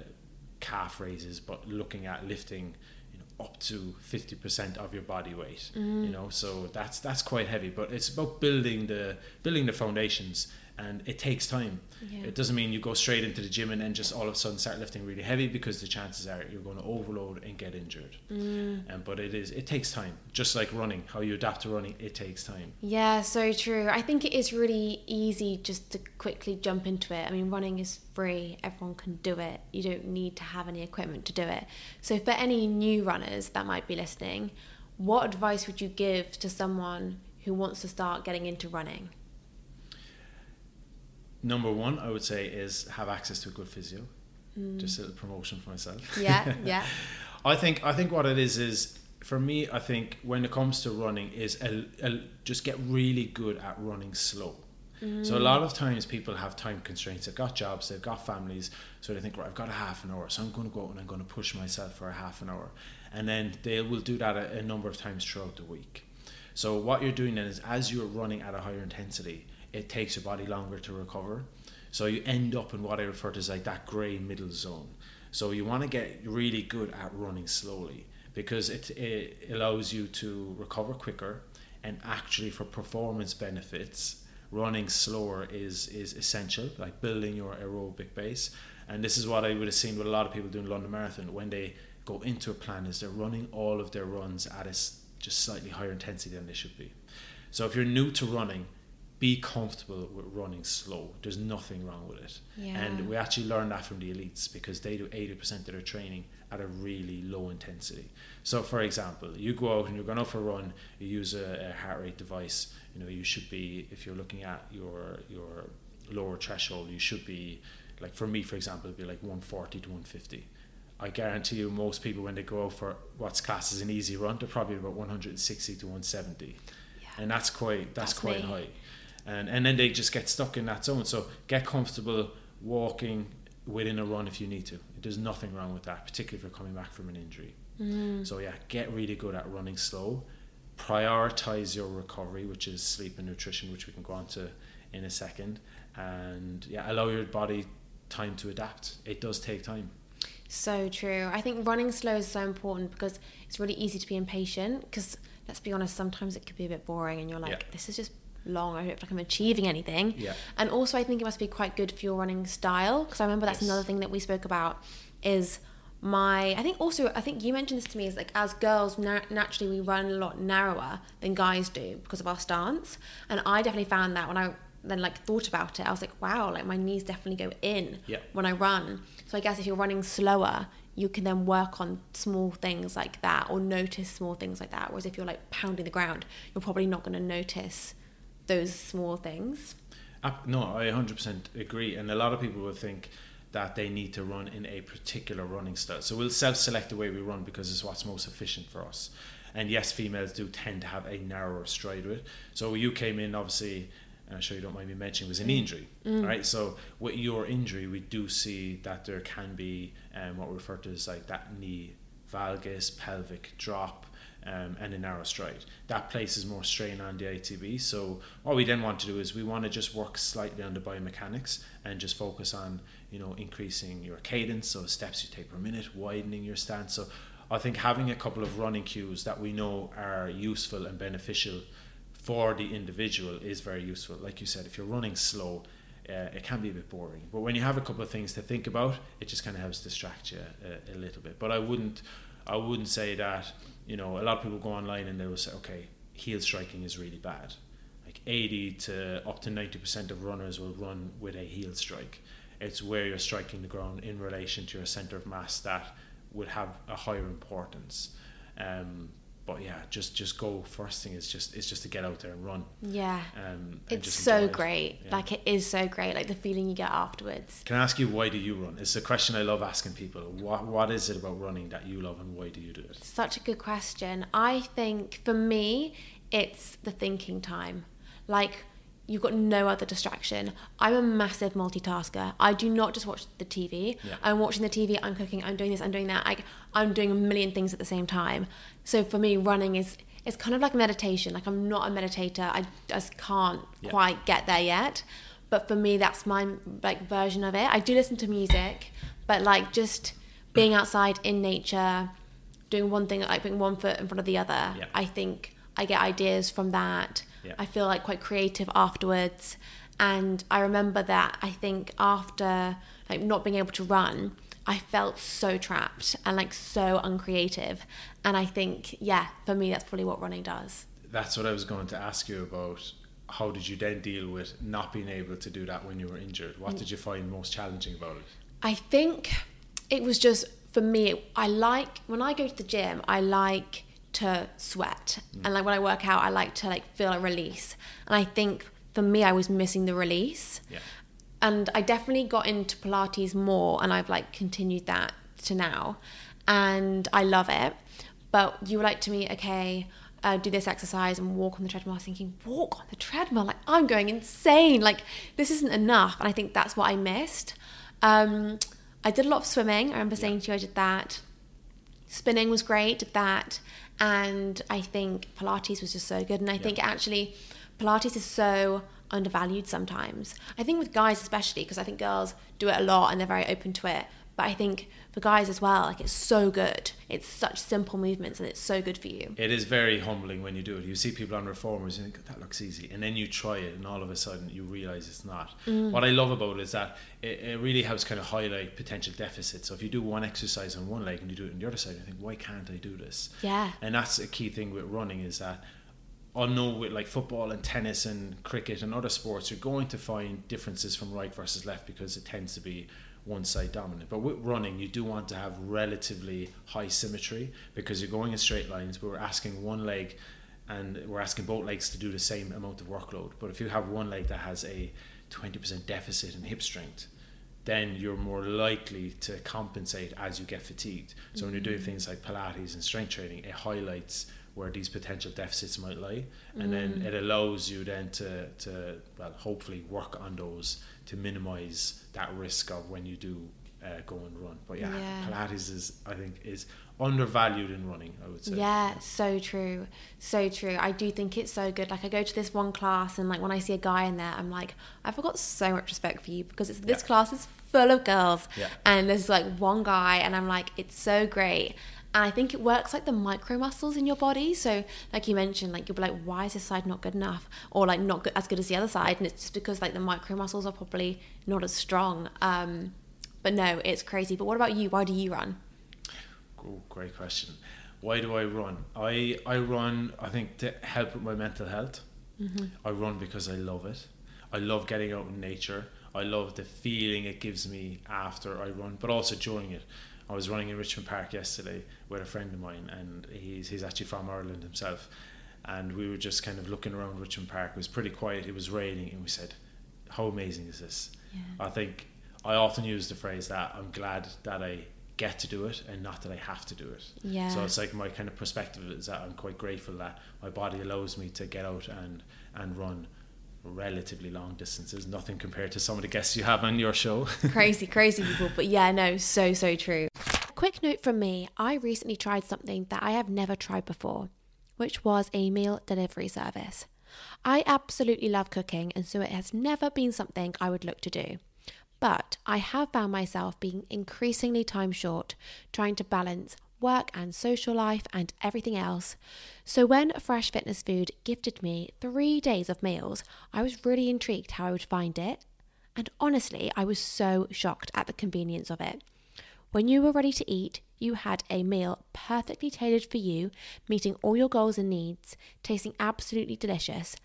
[0.60, 2.74] calf raises but looking at lifting
[3.40, 6.06] up to 50% of your body weight mm.
[6.06, 6.28] you know?
[6.30, 11.18] So that's that's quite heavy but it's about building the building the foundations and it
[11.18, 11.80] takes time.
[12.10, 12.24] Yeah.
[12.24, 14.36] It doesn't mean you go straight into the gym and then just all of a
[14.36, 17.74] sudden start lifting really heavy because the chances are you're going to overload and get
[17.74, 18.16] injured.
[18.30, 18.92] Mm.
[18.92, 21.04] Um, but it is it takes time, just like running.
[21.06, 22.72] How you adapt to running, it takes time.
[22.80, 23.88] Yeah, so true.
[23.88, 27.26] I think it is really easy just to quickly jump into it.
[27.26, 29.60] I mean, running is free; everyone can do it.
[29.72, 31.66] You don't need to have any equipment to do it.
[32.00, 34.50] So, for any new runners that might be listening,
[34.96, 39.10] what advice would you give to someone who wants to start getting into running?
[41.44, 44.00] Number one, I would say, is have access to a good physio.
[44.58, 44.78] Mm.
[44.78, 46.18] Just a little promotion for myself.
[46.18, 46.84] Yeah, yeah.
[47.44, 49.68] I think I think what it is is for me.
[49.70, 53.76] I think when it comes to running, is a, a, just get really good at
[53.78, 54.56] running slow.
[55.02, 55.26] Mm.
[55.26, 57.26] So a lot of times people have time constraints.
[57.26, 58.70] They've got jobs, they've got families,
[59.00, 60.84] so they think, right, I've got a half an hour, so I'm going to go
[60.84, 62.70] out and I'm going to push myself for a half an hour,
[63.12, 66.04] and then they will do that a, a number of times throughout the week.
[66.54, 70.16] So what you're doing then is, as you're running at a higher intensity, it takes
[70.16, 71.44] your body longer to recover.
[71.90, 74.88] So you end up in what I refer to as like that grey middle zone.
[75.30, 80.06] So you want to get really good at running slowly because it, it allows you
[80.06, 81.42] to recover quicker
[81.82, 88.50] and actually for performance benefits running slower is is essential like building your aerobic base
[88.88, 90.90] and this is what I would have seen with a lot of people doing London
[90.90, 94.66] Marathon when they go into a plan is they're running all of their runs at
[94.66, 94.70] a
[95.18, 96.92] just slightly higher intensity than they should be
[97.50, 98.66] so if you're new to running
[99.24, 101.08] be comfortable with running slow.
[101.22, 102.40] There's nothing wrong with it.
[102.58, 102.78] Yeah.
[102.78, 106.26] And we actually learn that from the elites because they do 80% of their training
[106.52, 108.10] at a really low intensity.
[108.42, 111.32] So, for example, you go out and you're going out for a run, you use
[111.32, 112.74] a, a heart rate device.
[112.94, 115.70] You know, you should be, if you're looking at your your
[116.12, 117.62] lower threshold, you should be,
[118.02, 120.46] like for me, for example, it'd be like 140 to 150.
[121.00, 124.18] I guarantee you, most people when they go out for what's classed as an easy
[124.18, 126.56] run, they're probably about 160 to 170,
[127.00, 127.08] yeah.
[127.16, 128.50] and that's quite that's, that's quite me.
[128.50, 128.66] high
[129.26, 131.04] and and then they just get stuck in that zone.
[131.04, 133.26] So get comfortable walking
[133.66, 134.78] within a run if you need to.
[135.00, 137.54] There's nothing wrong with that, particularly if you're coming back from an injury.
[137.80, 138.26] Mm.
[138.26, 140.22] So yeah, get really good at running slow.
[140.78, 144.48] Prioritize your recovery, which is sleep and nutrition, which we can go on to
[144.92, 145.60] in a second.
[145.96, 147.64] And yeah, allow your body
[148.08, 148.96] time to adapt.
[149.04, 149.90] It does take time.
[150.48, 151.28] So true.
[151.32, 154.82] I think running slow is so important because it's really easy to be impatient.
[154.82, 155.16] Because
[155.48, 157.58] let's be honest, sometimes it could be a bit boring, and you're like, yeah.
[157.70, 158.12] this is just
[158.46, 158.76] long.
[158.76, 160.14] I don't feel like I'm achieving anything.
[160.16, 160.34] Yeah.
[160.58, 163.24] And also, I think it must be quite good for your running style because I
[163.24, 163.70] remember that's yes.
[163.70, 164.82] another thing that we spoke about
[165.22, 165.60] is
[166.00, 166.54] my.
[166.54, 169.22] I think also I think you mentioned this to me is like as girls na-
[169.30, 173.62] naturally we run a lot narrower than guys do because of our stance, and I
[173.62, 174.50] definitely found that when I
[174.84, 178.00] then like thought about it, I was like, wow, like my knees definitely go in
[178.06, 178.18] yeah.
[178.32, 179.02] when I run.
[179.26, 183.20] So I guess if you're running slower, you can then work on small things like
[183.22, 184.90] that or notice small things like that.
[184.90, 187.94] Whereas if you're like pounding the ground, you're probably not going to notice
[188.46, 189.74] those small things.
[190.22, 191.96] Uh, no, I 100% agree.
[191.96, 193.10] And a lot of people will think
[193.52, 196.02] that they need to run in a particular running style.
[196.02, 199.10] So we'll self select the way we run because it's what's most efficient for us.
[199.54, 202.26] And yes, females do tend to have a narrower stride with it.
[202.54, 203.88] So you came in, obviously,
[204.30, 205.58] I'm sure you don't mind me mentioning, was an mm.
[205.58, 206.26] injury, mm.
[206.26, 206.44] right?
[206.44, 210.76] So with your injury, we do see that there can be um, what we refer
[210.78, 211.94] to as like that knee
[212.32, 214.06] valgus, pelvic drop,
[214.46, 215.64] um, and a narrow stride.
[215.86, 217.80] That places more strain on the ITB.
[217.80, 220.74] So what we then want to do is we want to just work slightly on
[220.74, 222.80] the biomechanics and just focus on
[223.10, 226.94] you know increasing your cadence, so steps you take per minute, widening your stance.
[226.94, 227.06] So
[227.50, 231.60] I think having a couple of running cues that we know are useful and beneficial
[232.12, 234.16] for the individual is very useful.
[234.16, 235.62] Like you said, if you're running slow,
[236.08, 237.22] uh, it can be a bit boring.
[237.30, 239.62] But when you have a couple of things to think about, it just kind of
[239.62, 241.38] helps distract you a, a little bit.
[241.38, 242.02] But I wouldn't
[242.46, 243.52] I wouldn't say that.
[243.86, 246.82] You know, a lot of people go online and they will say, okay, heel striking
[246.82, 247.54] is really bad.
[248.06, 252.22] Like 80 to up to 90% of runners will run with a heel strike.
[252.60, 255.94] It's where you're striking the ground in relation to your center of mass that
[256.32, 258.16] would have a higher importance.
[258.58, 259.10] Um,
[259.46, 260.62] but yeah, just just go.
[260.66, 262.64] First thing is just is just to get out there and run.
[262.82, 265.00] Yeah, Um, and it's so great.
[265.04, 265.16] Yeah.
[265.16, 266.14] Like it is so great.
[266.14, 267.62] Like the feeling you get afterwards.
[267.64, 268.78] Can I ask you why do you run?
[268.80, 270.22] It's a question I love asking people.
[270.22, 272.96] What what is it about running that you love, and why do you do it?
[273.04, 274.26] Such a good question.
[274.32, 275.94] I think for me,
[276.30, 277.84] it's the thinking time.
[278.26, 278.64] Like,
[279.06, 280.52] you've got no other distraction.
[280.78, 282.32] I'm a massive multitasker.
[282.40, 283.98] I do not just watch the TV.
[284.02, 284.14] Yeah.
[284.22, 286.24] I'm watching the TV, I'm cooking, I'm doing this, I'm doing that.
[286.24, 288.46] Like, I'm doing a million things at the same time.
[288.84, 289.96] So for me, running is.
[290.26, 291.34] It's kind of like meditation.
[291.34, 292.48] Like I'm not a meditator.
[292.50, 293.90] I just can't Yeah.
[293.90, 295.02] quite get there yet.
[295.50, 296.46] But for me, that's my
[296.82, 297.68] like version of it.
[297.70, 298.90] I do listen to music,
[299.26, 300.14] but like just
[300.54, 302.08] being outside in nature,
[302.70, 304.74] doing one thing, like putting one foot in front of the other.
[304.78, 304.86] Yeah.
[304.94, 307.22] I think I get ideas from that.
[307.42, 307.54] Yeah.
[307.58, 309.56] I feel like quite creative afterwards.
[310.00, 312.76] And I remember that I think after
[313.08, 317.86] like not being able to run, I felt so trapped and like so uncreative.
[318.24, 320.86] And I think, yeah, for me, that's probably what running does.
[321.12, 322.92] That's what I was going to ask you about.
[323.28, 326.18] How did you then deal with not being able to do that when you were
[326.18, 326.58] injured?
[326.58, 328.22] What did you find most challenging about it?
[328.62, 329.32] I think
[329.90, 331.22] it was just for me.
[331.36, 333.02] I like when I go to the gym.
[333.06, 333.83] I like
[334.14, 337.76] to sweat, and like when I work out, I like to like feel a release.
[338.06, 340.60] And I think for me, I was missing the release.
[340.70, 340.78] Yeah.
[341.42, 345.12] And I definitely got into Pilates more, and I've like continued that
[345.44, 345.98] to now,
[346.48, 347.74] and I love it.
[348.30, 349.86] But you were like to me, okay.
[350.22, 351.92] Uh, do this exercise and walk on the treadmill.
[351.92, 353.44] I was thinking, walk on the treadmill?
[353.44, 354.80] Like, I'm going insane.
[354.80, 355.02] Like,
[355.36, 356.16] this isn't enough.
[356.18, 357.52] And I think that's what I missed.
[358.00, 358.58] Um,
[359.04, 359.90] I did a lot of swimming.
[359.90, 361.20] I remember saying to you I did that.
[362.08, 363.60] Spinning was great, did that.
[364.00, 366.40] And I think Pilates was just so good.
[366.40, 367.34] And I think actually
[367.78, 370.34] Pilates is so undervalued sometimes.
[370.58, 373.26] I think with guys especially, because I think girls do it a lot and they're
[373.26, 374.06] very open to it.
[374.36, 376.90] But I think for guys as well, like it's so good.
[377.08, 379.32] It's such simple movements and it's so good for you.
[379.36, 380.84] It is very humbling when you do it.
[380.84, 383.58] You see people on reformers and you think that looks easy, and then you try
[383.58, 385.52] it, and all of a sudden you realize it's not.
[385.66, 385.92] Mm.
[385.92, 389.14] What I love about it is that it, it really helps kind of highlight potential
[389.16, 389.68] deficits.
[389.68, 391.66] So if you do one exercise on one leg and you do it on the
[391.68, 393.28] other side, you think, why can't I do this?
[393.40, 393.70] Yeah.
[393.82, 395.62] And that's a key thing with running is that
[396.34, 399.98] I know with like football and tennis and cricket and other sports, you're going to
[399.98, 402.88] find differences from right versus left because it tends to be
[403.24, 404.10] one side dominant.
[404.10, 408.38] But with running, you do want to have relatively high symmetry because you're going in
[408.38, 410.16] straight lines, but we're asking one leg
[410.68, 413.32] and we're asking both legs to do the same amount of workload.
[413.38, 414.90] But if you have one leg that has a
[415.30, 417.06] 20% deficit in hip strength,
[417.64, 421.14] then you're more likely to compensate as you get fatigued.
[421.34, 421.84] So when you're doing mm.
[421.84, 426.24] things like Pilates and strength training, it highlights where these potential deficits might lie,
[426.58, 432.04] and then it allows you then to to well hopefully work on those to minimize
[432.12, 433.48] that risk of when you do
[433.84, 434.58] uh, go and run.
[434.68, 435.26] But yeah, Yeah.
[435.28, 436.66] Pilates is I think is
[437.00, 438.14] undervalued in running.
[438.24, 438.54] I would say.
[438.54, 439.86] Yeah, so true.
[440.20, 440.76] So true.
[440.78, 441.90] I do think it's so good.
[441.90, 444.16] Like I go to this one class and like when I see a guy in
[444.16, 447.06] there, I'm like, I've got so much respect for you because it's this Yeah.
[447.06, 448.46] class is full of girls.
[448.56, 448.68] Yeah.
[448.86, 451.74] And there's like one guy and I'm like, it's so great.
[452.14, 454.54] And I think it works like the micro muscles in your body.
[454.54, 457.48] So like you mentioned, like you'll be like, why is this side not good enough?
[457.72, 459.16] Or like not good, as good as the other side.
[459.18, 462.30] And it's just because like the micro muscles are probably not as strong.
[462.40, 462.94] Um,
[463.42, 464.36] but no, it's crazy.
[464.36, 464.88] But what about you?
[464.90, 465.56] Why do you run?
[466.64, 467.54] Oh, great question.
[468.00, 468.76] Why do I run?
[468.94, 470.12] I I run.
[470.20, 472.00] I think to help with my mental health.
[472.84, 474.06] I run because I love it.
[474.52, 475.86] I love getting out in nature.
[476.14, 479.82] I love the feeling it gives me after I run, but also during it.
[480.28, 483.82] I was running in Richmond Park yesterday with a friend of mine, and he's he's
[483.82, 485.08] actually from Ireland himself.
[485.66, 487.70] And we were just kind of looking around Richmond Park.
[487.70, 488.46] It was pretty quiet.
[488.46, 489.54] It was raining, and we said,
[490.10, 491.10] "How amazing is this?"
[491.58, 492.06] I think
[492.44, 494.84] I often use the phrase that I'm glad that I
[495.16, 497.04] get to do it and not that I have to do it.
[497.22, 497.48] Yeah.
[497.48, 500.80] So it's like my kind of perspective is that I'm quite grateful that my body
[500.80, 502.22] allows me to get out and
[502.54, 503.06] and run
[503.64, 505.06] relatively long distances.
[505.06, 507.24] Nothing compared to some of the guests you have on your show.
[507.52, 508.50] crazy, crazy people.
[508.54, 510.08] But yeah, no, so, so true.
[510.54, 514.28] Quick note from me I recently tried something that I have never tried before,
[514.76, 516.86] which was a meal delivery service.
[517.44, 521.10] I absolutely love cooking, and so it has never been something I would look to
[521.10, 521.38] do.
[522.00, 525.34] But I have found myself being increasingly time short,
[525.72, 529.16] trying to balance work and social life and everything else.
[529.64, 534.52] So when Fresh Fitness Food gifted me three days of meals, I was really intrigued
[534.52, 535.44] how I would find it.
[535.96, 539.02] And honestly, I was so shocked at the convenience of it.
[539.72, 543.50] When you were ready to eat, you had a meal perfectly tailored for you,
[543.88, 547.16] meeting all your goals and needs, tasting absolutely delicious,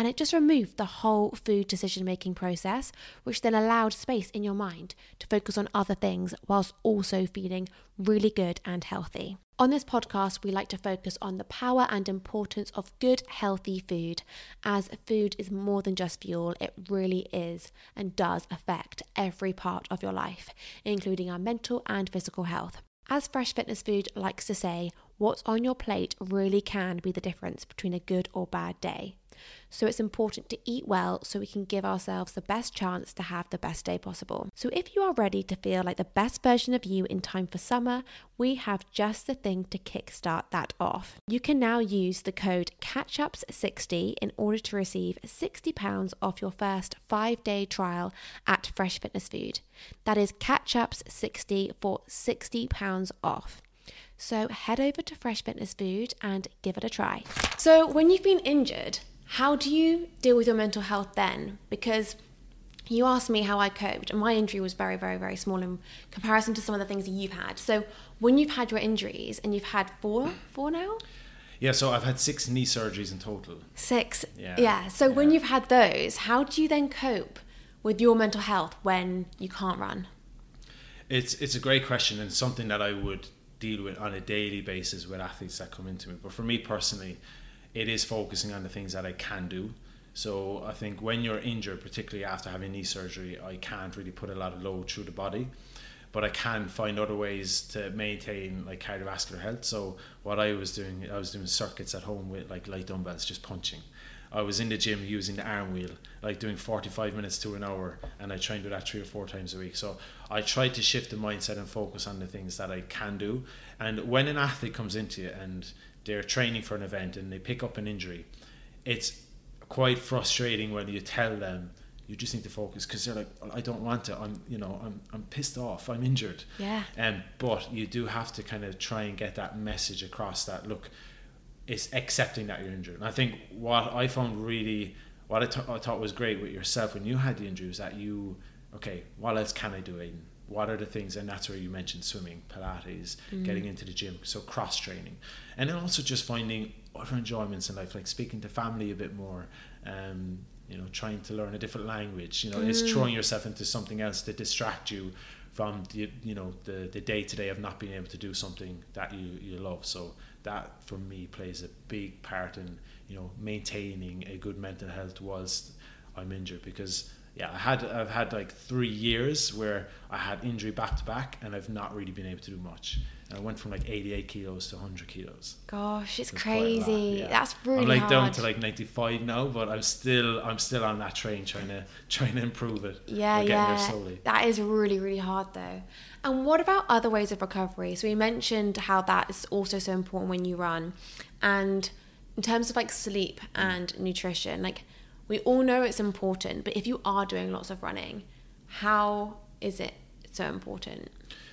[0.00, 2.90] and it just removed the whole food decision making process,
[3.24, 7.68] which then allowed space in your mind to focus on other things whilst also feeling
[7.98, 9.36] really good and healthy.
[9.58, 13.84] On this podcast, we like to focus on the power and importance of good, healthy
[13.86, 14.22] food,
[14.64, 16.54] as food is more than just fuel.
[16.58, 20.48] It really is and does affect every part of your life,
[20.82, 22.80] including our mental and physical health.
[23.10, 27.20] As Fresh Fitness Food likes to say, what's on your plate really can be the
[27.20, 29.16] difference between a good or bad day.
[29.70, 33.22] So it's important to eat well so we can give ourselves the best chance to
[33.22, 34.48] have the best day possible.
[34.54, 37.46] So if you are ready to feel like the best version of you in time
[37.46, 38.02] for summer,
[38.36, 41.20] we have just the thing to kickstart that off.
[41.28, 46.96] You can now use the code CATCHUPS60 in order to receive £60 off your first
[47.08, 48.12] five day trial
[48.46, 49.60] at Fresh Fitness Food.
[50.04, 53.62] That is CATCHUPS60 for £60 off.
[54.16, 57.24] So head over to Fresh Fitness Food and give it a try.
[57.56, 59.00] So, when you've been injured,
[59.34, 61.58] how do you deal with your mental health then?
[61.68, 62.16] Because
[62.88, 65.78] you asked me how I coped, and my injury was very, very, very small in
[66.10, 67.56] comparison to some of the things that you've had.
[67.56, 67.84] So,
[68.18, 70.98] when you've had your injuries, and you've had four, four now?
[71.60, 73.58] Yeah, so I've had six knee surgeries in total.
[73.76, 74.24] Six.
[74.36, 74.56] Yeah.
[74.58, 74.88] yeah.
[74.88, 75.14] So yeah.
[75.14, 77.38] when you've had those, how do you then cope
[77.84, 80.08] with your mental health when you can't run?
[81.08, 83.28] It's it's a great question and something that I would
[83.60, 86.16] deal with on a daily basis with athletes that come into me.
[86.20, 87.18] But for me personally,
[87.74, 89.74] it is focusing on the things that I can do.
[90.12, 94.28] So I think when you're injured, particularly after having knee surgery, I can't really put
[94.28, 95.48] a lot of load through the body,
[96.12, 99.64] but I can find other ways to maintain like cardiovascular health.
[99.64, 103.24] So what I was doing, I was doing circuits at home with like light dumbbells,
[103.24, 103.80] just punching.
[104.32, 105.90] I was in the gym using the arm wheel,
[106.22, 109.04] like doing 45 minutes to an hour, and I try and do that three or
[109.04, 109.74] four times a week.
[109.74, 109.96] So
[110.30, 113.44] I try to shift the mindset and focus on the things that I can do.
[113.80, 115.66] And when an athlete comes into you and
[116.04, 118.26] they're training for an event and they pick up an injury,
[118.84, 119.22] it's
[119.68, 121.70] quite frustrating when you tell them
[122.10, 124.18] you just need to focus because they're like, I don't want to.
[124.18, 125.88] I'm, you know, I'm, I'm pissed off.
[125.88, 126.42] I'm injured.
[126.58, 126.82] Yeah.
[126.98, 130.66] Um, but you do have to kind of try and get that message across that
[130.66, 130.90] look,
[131.68, 132.96] it's accepting that you're injured.
[132.96, 134.96] And I think what I found really,
[135.28, 137.78] what I, th- I thought was great with yourself when you had the injury was
[137.78, 138.36] that you,
[138.74, 140.22] okay, what else can I do, Aidan?
[140.50, 143.44] What are the things and that's where you mentioned swimming pilates mm.
[143.44, 145.16] getting into the gym so cross training
[145.56, 149.14] and then also just finding other enjoyments in life like speaking to family a bit
[149.14, 149.46] more
[149.86, 152.68] um, you know trying to learn a different language you know mm.
[152.68, 155.12] is throwing yourself into something else to distract you
[155.52, 158.34] from the you know the the day to day of not being able to do
[158.34, 163.14] something that you you love so that for me plays a big part in you
[163.14, 165.72] know maintaining a good mental health whilst
[166.16, 170.72] I'm injured because yeah, I had I've had like three years where I had injury
[170.72, 172.98] back to back, and I've not really been able to do much.
[173.28, 175.56] And I went from like 88 kilos to 100 kilos.
[175.68, 177.20] Gosh, it's crazy.
[177.20, 177.28] Yeah.
[177.28, 178.10] That's really I'm like hard.
[178.10, 181.84] down to like 95 now, but I'm still I'm still on that train trying to
[182.08, 183.00] trying to improve it.
[183.06, 183.90] Yeah, yeah.
[184.24, 185.82] That is really really hard though.
[186.24, 187.94] And what about other ways of recovery?
[187.94, 190.92] So we mentioned how that is also so important when you run,
[191.40, 191.88] and
[192.36, 193.46] in terms of like sleep mm.
[193.54, 194.82] and nutrition, like
[195.30, 198.24] we all know it's important, but if you are doing lots of running,
[198.66, 199.94] how is it
[200.32, 201.08] so important?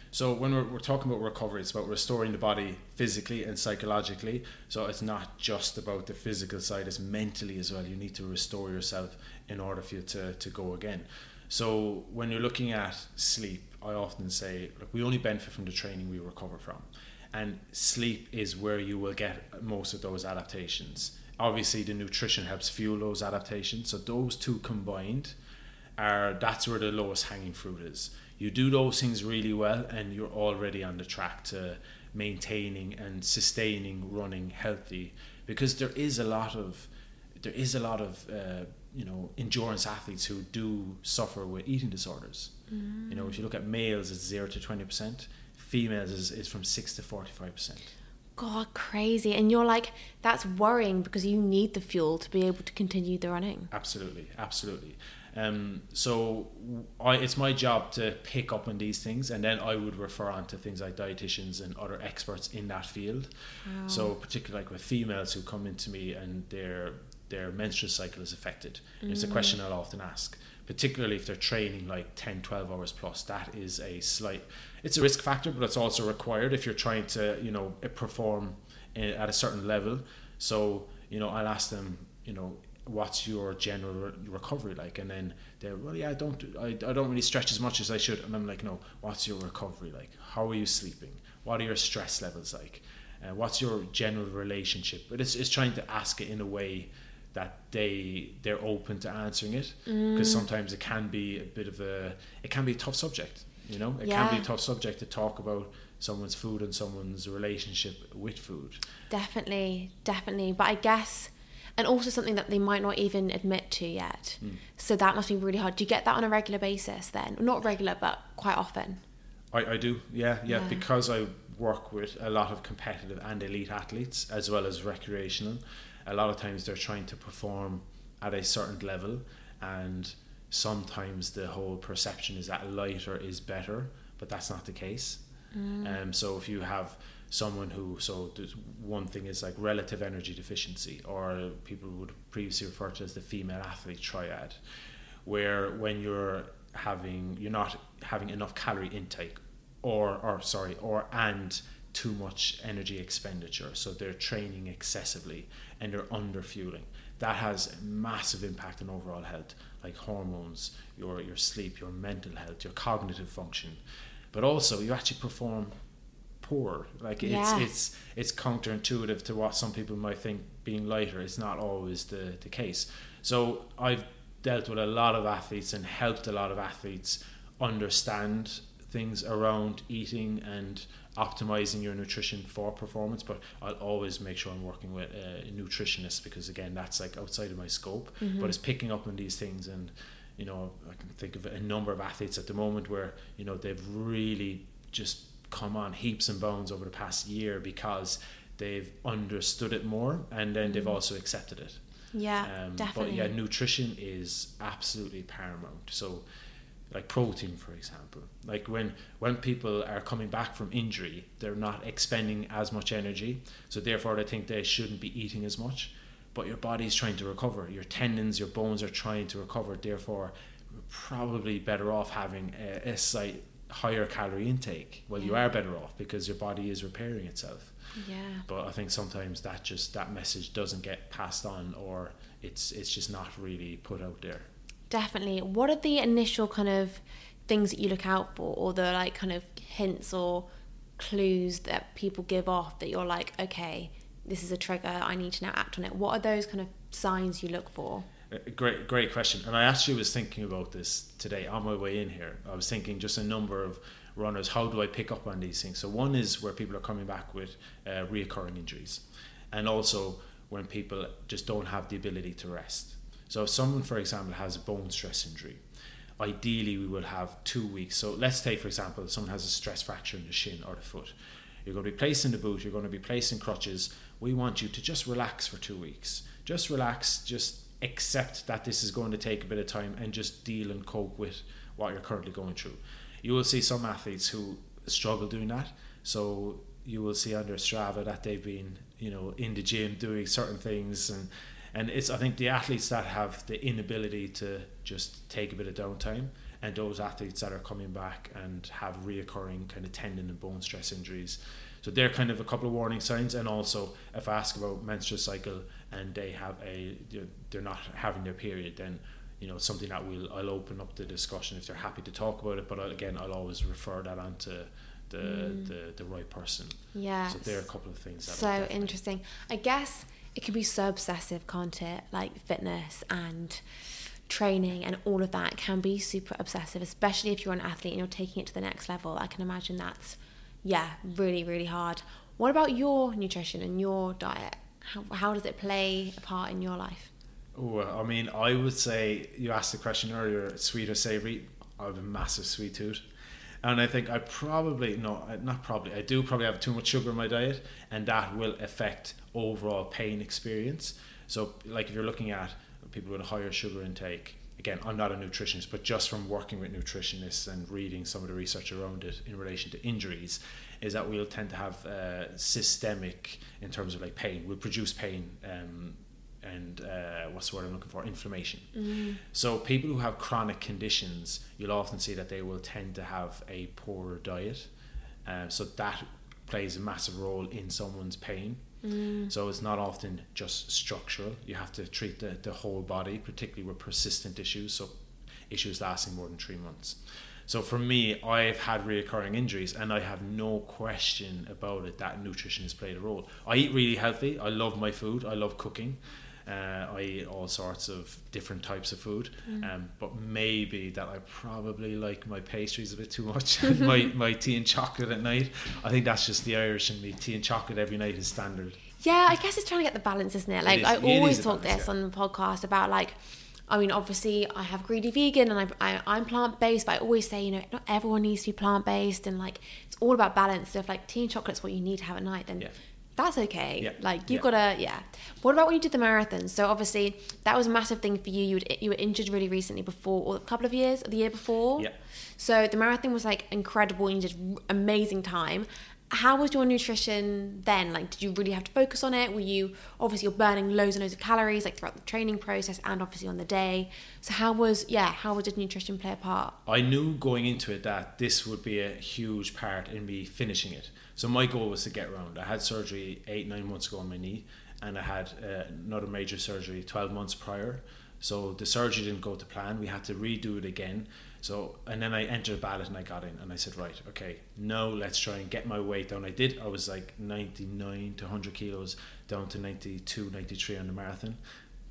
[0.10, 4.44] So when we're, we're, talking about recovery, it's about restoring the body physically and psychologically.
[4.68, 7.86] So it's not just about the physical side; it's mentally as well.
[7.86, 9.16] You need to restore yourself
[9.48, 11.06] in order for you to, to go again.
[11.48, 15.72] So when you're looking at sleep, I often say, look, we only benefit from the
[15.72, 16.82] training we recover from,
[17.32, 22.70] and sleep is where you will get most of those adaptations obviously the nutrition helps
[22.70, 23.90] fuel those adaptations.
[23.90, 25.34] So those two combined
[25.98, 28.12] are that's where the lowest hanging fruit is.
[28.38, 31.78] You do those things really well, and you're already on the track to
[32.14, 35.14] maintaining and sustaining running healthy.
[35.46, 36.88] Because there is a lot of
[37.42, 41.90] there is a lot of uh, you know endurance athletes who do suffer with eating
[41.90, 42.52] disorders.
[42.74, 43.10] Mm.
[43.10, 45.28] You know, if you look at males, it's zero to twenty percent.
[45.56, 47.82] Females is, is from six to forty five percent.
[48.38, 49.34] God, crazy.
[49.34, 53.18] And you're like, that's worrying because you need the fuel to be able to continue
[53.18, 53.68] the running.
[53.74, 54.96] Absolutely, absolutely.
[55.36, 56.48] Um, so
[57.00, 60.30] I, it's my job to pick up on these things, and then I would refer
[60.30, 63.28] on to things like dietitians and other experts in that field.
[63.66, 63.88] Wow.
[63.88, 66.94] So particularly like with females who come into me and their
[67.30, 68.80] their menstrual cycle is affected.
[69.04, 69.12] Mm.
[69.12, 73.24] It's a question I'll often ask, particularly if they're training like 10, 12 hours plus.
[73.24, 74.44] That is a slight
[74.88, 77.66] it's a risk factor, but it's also required if you're trying to, you know,
[78.04, 78.44] perform
[79.22, 79.96] at a certain level.
[80.50, 80.58] So,
[81.14, 81.88] you know, I'll ask them,
[82.28, 82.50] you know,
[82.98, 83.96] what's your general
[84.38, 84.96] recovery like?
[85.02, 85.26] And then
[85.60, 88.20] they're well yeah I don't I, I don't really stretch as much as I should.
[88.26, 90.12] And I'm like no what's your recovery like?
[90.34, 91.14] How are you sleeping?
[91.46, 92.76] What are your stress levels like?
[93.24, 95.02] Uh, what's your general relationship?
[95.10, 96.72] But it's, it's trying to ask it in a way
[97.38, 99.68] that they they're open to answering it.
[99.86, 100.38] Because Mm.
[100.40, 102.14] sometimes it can be a bit of a
[102.46, 103.36] it can be a tough subject
[103.70, 107.28] you know it can be a tough subject to talk about someone's food and someone's
[107.28, 108.76] relationship with food
[109.10, 110.52] Definitely, definitely.
[110.52, 111.30] But I guess,
[111.78, 114.38] and also something that they might not even admit to yet.
[114.40, 114.50] Hmm.
[114.76, 115.76] So that must be really hard.
[115.76, 117.38] Do you get that on a regular basis then?
[117.40, 119.00] Not regular, but quite often.
[119.54, 120.68] I, I do, yeah, yeah, Yeah.
[120.68, 121.26] because I
[121.58, 125.58] work with a lot of competitive and elite athletes as well as recreational.
[126.06, 127.82] A lot of times they're trying to perform
[128.22, 129.22] at a certain level,
[129.62, 130.14] and
[130.50, 135.20] sometimes the whole perception is that lighter is better, but that's not the case.
[135.88, 136.96] Um, so if you have
[137.30, 138.32] someone who, so
[138.82, 143.22] one thing is like relative energy deficiency, or people would previously refer to as the
[143.22, 144.56] female athlete triad,
[145.26, 149.36] where when you're having you're not having enough calorie intake
[149.82, 151.62] or or sorry or and
[151.94, 155.48] too much energy expenditure so they're training excessively
[155.82, 156.84] and they're under fueling
[157.20, 162.64] that has massive impact on overall health like hormones your your sleep your mental health
[162.64, 163.78] your cognitive function.
[164.32, 165.72] But also you actually perform
[166.42, 166.88] poor.
[167.00, 167.60] Like it's Yeah.
[167.60, 171.22] it's it's counterintuitive to what some people might think being lighter.
[171.22, 172.92] Is not always the the case.
[173.22, 174.06] So i've
[174.44, 177.24] dealt with a lot of athletes and helped a lot of athletes
[177.60, 178.60] understand
[178.92, 180.86] things around eating and
[181.18, 186.24] optimizing your nutrition for performance but i'll always make sure i'm working with a nutritionist
[186.24, 188.40] because again that's like outside of my scope Mm-hmm.
[188.40, 189.92] but it's picking up on these things and
[190.38, 193.46] you know i can think of a number of athletes at the moment where you
[193.46, 198.20] know they've really just come on heaps and bones over the past year because
[198.58, 201.74] they've understood it more and then they've also accepted it
[202.14, 203.18] Yeah, um, definitely.
[203.18, 205.90] But yeah, nutrition is absolutely paramount.
[205.90, 206.24] So,
[206.94, 211.86] like protein, for example, like when when people are coming back from injury, they're not
[211.86, 215.92] expending as much energy, so therefore they think they shouldn't be eating as much.
[216.34, 217.68] But your body's trying to recover.
[217.70, 219.76] Your tendons, your bones are trying to recover.
[219.76, 220.34] Therefore,
[220.72, 225.04] you're probably better off having a, a slight higher calorie intake.
[225.10, 227.74] Well, you are better off because your body is repairing itself
[228.08, 228.16] yeah.
[228.48, 232.94] but I think sometimes that just that message doesn't get passed on or it's it's
[232.94, 234.42] just not really put out there.
[234.90, 235.42] Definitely.
[235.42, 237.02] What are the initial kind of
[237.48, 240.46] things that you look out for, or the like kind of hints or
[240.98, 243.92] clues that people give off that you're like, okay,
[244.26, 245.96] this is a trigger, I need to now act on it?
[245.96, 248.04] What are those kind of signs you look for?
[248.32, 249.42] Uh, Great, great question.
[249.48, 252.38] And I actually was thinking about this today on my way in here.
[252.50, 253.80] I was thinking just a number of
[254.18, 254.50] runners.
[254.50, 255.78] How do I pick up on these things?
[255.78, 259.02] So one is where people are coming back with uh, reoccurring injuries,
[259.54, 260.16] and also
[260.50, 262.96] when people just don't have the ability to rest.
[263.28, 265.58] So if someone, for example, has a bone stress injury,
[266.20, 267.98] ideally we will have two weeks.
[267.98, 270.82] So let's take, for example, someone has a stress fracture in the shin or the
[270.82, 271.14] foot.
[271.66, 272.64] You're going to be placed in the boot.
[272.64, 273.94] You're going to be placed in crutches.
[274.20, 276.24] We want you to just relax for two weeks.
[276.46, 277.24] Just relax.
[277.26, 280.72] Just accept that this is going to take a bit of time and just deal
[280.72, 281.42] and cope with
[281.76, 282.78] what you're currently going through.
[283.22, 285.68] You will see some athletes who struggle doing that.
[286.04, 290.26] So you will see under Strava that they've been, you know, in the gym doing
[290.26, 291.28] certain things and
[291.74, 295.68] and it's I think the athletes that have the inability to just take a bit
[295.68, 296.28] of downtime
[296.62, 300.62] and those athletes that are coming back and have reoccurring kind of tendon and bone
[300.62, 301.40] stress injuries.
[301.82, 304.84] So they're kind of a couple of warning signs and also if I ask about
[304.84, 306.98] menstrual cycle and they have a
[307.50, 309.00] they're not having their period then
[309.40, 312.42] you know something that we'll I'll open up the discussion if they're happy to talk
[312.42, 314.66] about it but again I'll always refer that on to
[315.10, 315.68] the mm.
[315.68, 316.68] the, the right person.
[316.94, 317.28] Yeah.
[317.28, 319.22] So there are a couple of things that So I'll interesting.
[319.50, 320.06] I guess
[320.38, 322.04] it can be so obsessive, can't it?
[322.12, 323.60] Like fitness and
[324.30, 327.98] training and all of that can be super obsessive, especially if you're an athlete and
[327.98, 329.18] you're taking it to the next level.
[329.18, 330.18] I can imagine that's,
[330.64, 332.04] yeah, really, really hard.
[332.38, 334.56] What about your nutrition and your diet?
[334.94, 337.12] How, how does it play a part in your life?
[337.58, 341.48] Oh, I mean, I would say you asked the question earlier: sweet or savory?
[341.80, 343.02] I have a massive sweet tooth,
[343.68, 345.94] and I think I probably no, not probably.
[345.94, 349.84] I do probably have too much sugar in my diet, and that will affect overall
[349.84, 350.94] pain experience.
[351.28, 352.52] So, like if you're looking at
[352.94, 356.62] people with a higher sugar intake, again, I'm not a nutritionist, but just from working
[356.62, 360.40] with nutritionists and reading some of the research around it in relation to injuries,
[360.80, 364.46] is that we'll tend to have uh, systemic in terms of like pain.
[364.48, 365.30] We'll produce pain.
[365.44, 365.94] Um,
[366.54, 368.04] and uh, what's the word I'm looking for?
[368.06, 368.60] Inflammation.
[369.34, 373.44] So people who have chronic conditions, you'll often see that they will tend to have
[373.50, 374.68] a poorer diet.
[375.28, 376.04] Um, so that
[376.48, 378.56] plays a massive role in someone's pain.
[378.86, 379.32] Mm.
[379.32, 381.36] So it's not often just structural.
[381.46, 384.90] You have to treat the, the whole body, particularly with persistent issues, so
[385.50, 386.98] issues lasting more than three months.
[387.46, 392.22] So for me, I've had reoccurring injuries, and I have no question about it that
[392.22, 393.28] nutrition has played a role.
[393.48, 394.38] I eat really healthy.
[394.38, 395.24] I love my food.
[395.24, 395.98] I love cooking.
[396.48, 399.70] Uh, I eat all sorts of different types of food, Mm.
[399.76, 403.62] um, but maybe that I probably like my pastries a bit too much.
[403.64, 405.50] and my my tea and chocolate at night.
[405.84, 407.12] I think that's just the Irish in me.
[407.14, 408.74] Tea and chocolate every night is standard.
[409.02, 410.64] Yeah, I guess it's trying to get the balance, isn't it?
[410.64, 410.86] Like is.
[410.86, 411.94] I always talk balance, this yeah.
[411.94, 413.14] on the podcast about like.
[413.70, 416.98] I mean, obviously, I have greedy vegan and I, I, I'm plant based, but I
[417.00, 420.14] always say, you know, not everyone needs to be plant based, and like it's all
[420.14, 420.70] about balance.
[420.70, 422.70] So if like tea and chocolate's what you need to have at night, then Yeah.
[423.18, 423.82] That's okay.
[423.84, 423.92] Yeah.
[424.00, 424.52] Like you've Yeah.
[424.52, 425.00] got to, yeah.
[425.42, 426.48] What about when you did the marathon?
[426.48, 428.44] So obviously, that was a massive thing for you.
[428.44, 431.30] You would, you were injured really recently before, or a couple of years, the year
[431.30, 431.82] before.
[431.82, 431.90] Yeah.
[432.38, 435.66] So the marathon was like incredible, and you did amazing time.
[436.10, 437.92] How was your nutrition then?
[437.92, 439.34] Like, did you really have to focus on it?
[439.34, 442.80] Were you obviously you're burning loads and loads of calories like throughout the training process
[442.86, 443.90] and obviously on the day?
[444.22, 445.12] So how was yeah?
[445.12, 446.54] How did nutrition play a part?
[446.68, 450.72] I knew going into it that this would be a huge part in me finishing
[450.72, 450.90] it.
[451.16, 452.40] So my goal was to get round.
[452.40, 454.46] I had surgery eight nine months ago on my knee,
[454.82, 457.82] and I had uh, another major surgery twelve months prior.
[458.20, 459.80] So the surgery didn't go to plan.
[459.80, 461.08] We had to redo it again.
[461.42, 464.00] So and then I entered a ballot and I got in and I said right
[464.10, 466.26] okay no, let's try and get my weight down.
[466.26, 466.60] I did.
[466.60, 471.38] I was like ninety nine to hundred kilos down to 92, 93 on the marathon.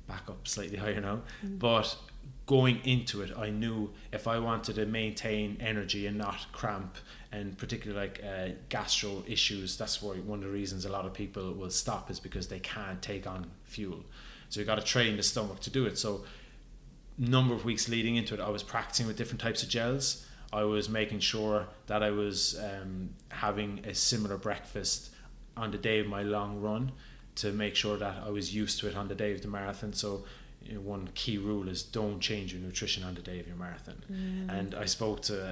[0.07, 1.95] Back up slightly higher now, but
[2.45, 6.95] going into it, I knew if I wanted to maintain energy and not cramp,
[7.31, 11.13] and particularly like uh, gastro issues, that's why one of the reasons a lot of
[11.13, 14.03] people will stop is because they can't take on fuel.
[14.49, 15.97] So you got to train the stomach to do it.
[15.97, 16.23] So
[17.17, 20.25] number of weeks leading into it, I was practicing with different types of gels.
[20.53, 25.09] I was making sure that I was um, having a similar breakfast
[25.57, 26.91] on the day of my long run
[27.35, 29.93] to make sure that I was used to it on the day of the marathon.
[29.93, 30.25] So,
[30.63, 33.57] you know, one key rule is don't change your nutrition on the day of your
[33.57, 34.01] marathon.
[34.49, 35.47] And I spoke to uh,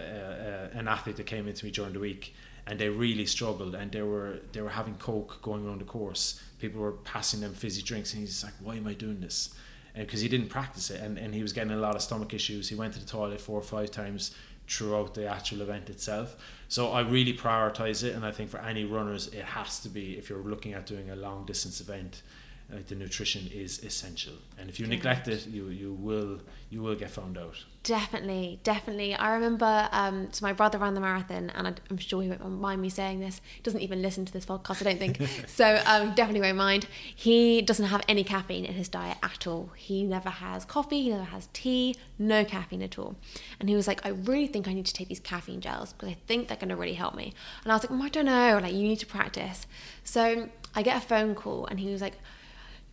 [0.73, 2.33] uh, an athlete that came into me during the week,
[2.67, 6.41] and they really struggled, and they were they were having coke going around the course.
[6.59, 9.53] People were passing them fizzy drinks, and he's like, "Why am I doing this?"
[9.95, 12.69] Because he didn't practice it and, and he was getting a lot of stomach issues.
[12.69, 14.35] He went to the toilet four or five times
[14.67, 16.35] throughout the actual event itself.
[16.67, 20.17] So I really prioritize it, and I think for any runners, it has to be
[20.17, 22.23] if you're looking at doing a long distance event.
[22.71, 26.39] Uh, the nutrition is essential, and if you neglect it, you you will
[26.71, 27.63] you will get found out.
[27.83, 29.13] Definitely, definitely.
[29.13, 32.59] I remember, um, so my brother ran the marathon, and I, I'm sure he won't
[32.59, 33.39] mind me saying this.
[33.55, 35.21] He doesn't even listen to this podcast, I don't think.
[35.47, 36.87] so um, definitely won't mind.
[37.13, 39.69] He doesn't have any caffeine in his diet at all.
[39.75, 43.15] He never has coffee, he never has tea, no caffeine at all.
[43.59, 46.09] And he was like, I really think I need to take these caffeine gels because
[46.09, 47.35] I think they're going to really help me.
[47.63, 48.59] And I was like, oh, I don't know.
[48.59, 49.67] Like, you need to practice.
[50.03, 52.15] So I get a phone call, and he was like,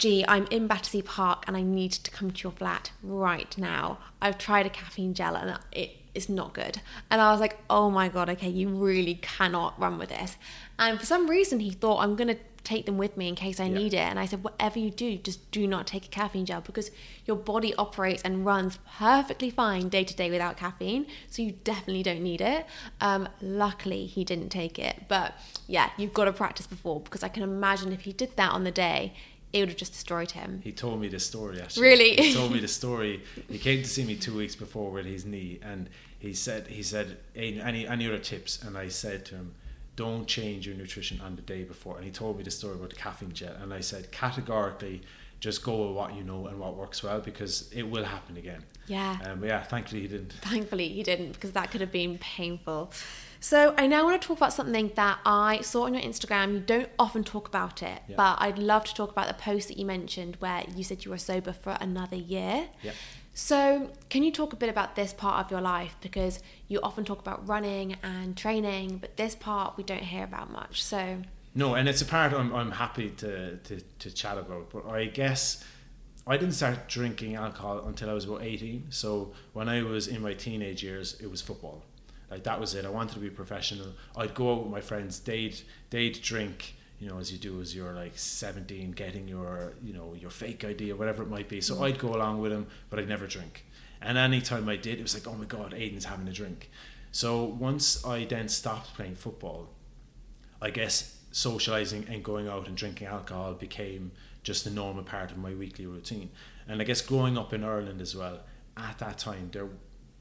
[0.02, 3.98] gee, I'm in Battersea Park and I need to come to your flat right now.
[4.20, 6.80] I've tried a caffeine gel and it is not good.
[7.08, 10.36] And I was like, oh my God, okay, you really cannot run with this.
[10.76, 13.60] And for some reason, he thought, I'm going to take them with me in case
[13.60, 13.78] I Yeah.
[13.78, 13.98] need it.
[14.00, 16.90] And I said, whatever you do, just do not take a caffeine gel because
[17.24, 21.06] your body operates and runs perfectly fine day to day without caffeine.
[21.30, 22.66] So you definitely don't need it.
[23.00, 25.04] Um, luckily, he didn't take it.
[25.06, 25.34] But
[25.68, 28.64] yeah, you've got to practice before because I can imagine if he did that on
[28.64, 29.14] the day,
[29.52, 30.60] it would have just destroyed him.
[30.64, 31.82] He told me this story actually.
[31.82, 32.16] Really?
[32.16, 33.22] He told me the story.
[33.48, 35.88] He came to see me two weeks before with his knee, and
[36.18, 38.62] he said, he said, any any other tips?
[38.62, 39.54] And I said to him,
[39.96, 41.96] don't change your nutrition on the day before.
[41.96, 45.02] And he told me the story about the caffeine gel, and I said categorically,
[45.40, 48.62] just go with what you know and what works well because it will happen again.
[48.86, 49.18] Yeah.
[49.24, 50.32] Um, yeah, thankfully he didn't.
[50.34, 52.92] Thankfully, he didn't because that could have been painful.
[53.42, 56.52] So, I now want to talk about something that I saw on your Instagram.
[56.54, 58.14] You don't often talk about it, Yeah.
[58.16, 61.10] but I'd love to talk about the post that you mentioned where you said you
[61.10, 62.68] were sober for another year.
[62.84, 62.92] Yeah.
[63.34, 65.96] So, can you talk a bit about this part of your life?
[66.00, 66.38] Because
[66.68, 70.80] you often talk about running and training, but this part we don't hear about much.
[70.80, 71.22] So,
[71.52, 74.70] No, and it's a part I'm, I'm happy to, to, to chat about.
[74.70, 75.64] But I guess
[76.28, 78.86] I didn't start drinking alcohol until I was about 18.
[78.90, 81.82] So when I was in my teenage years, it was football.
[82.32, 82.86] Like that was it.
[82.86, 83.88] I wanted to be professional.
[84.16, 85.20] I'd go out with my friends.
[85.20, 85.54] They'd
[85.90, 86.74] they'd drink.
[86.98, 90.64] You know, as you do as you're like 17, getting your you know your fake
[90.64, 91.60] ID or whatever it might be.
[91.60, 91.84] So mm-hmm.
[91.84, 93.66] I'd go along with them, but I'd never drink.
[94.00, 96.70] And any time I did, it was like, oh my god, Aidan's having a drink.
[97.10, 99.68] So once I then stopped playing football,
[100.62, 104.12] I guess socializing and going out and drinking alcohol became
[104.42, 106.30] just a normal part of my weekly routine.
[106.66, 108.40] And I guess growing up in Ireland as well,
[108.78, 109.68] at that time there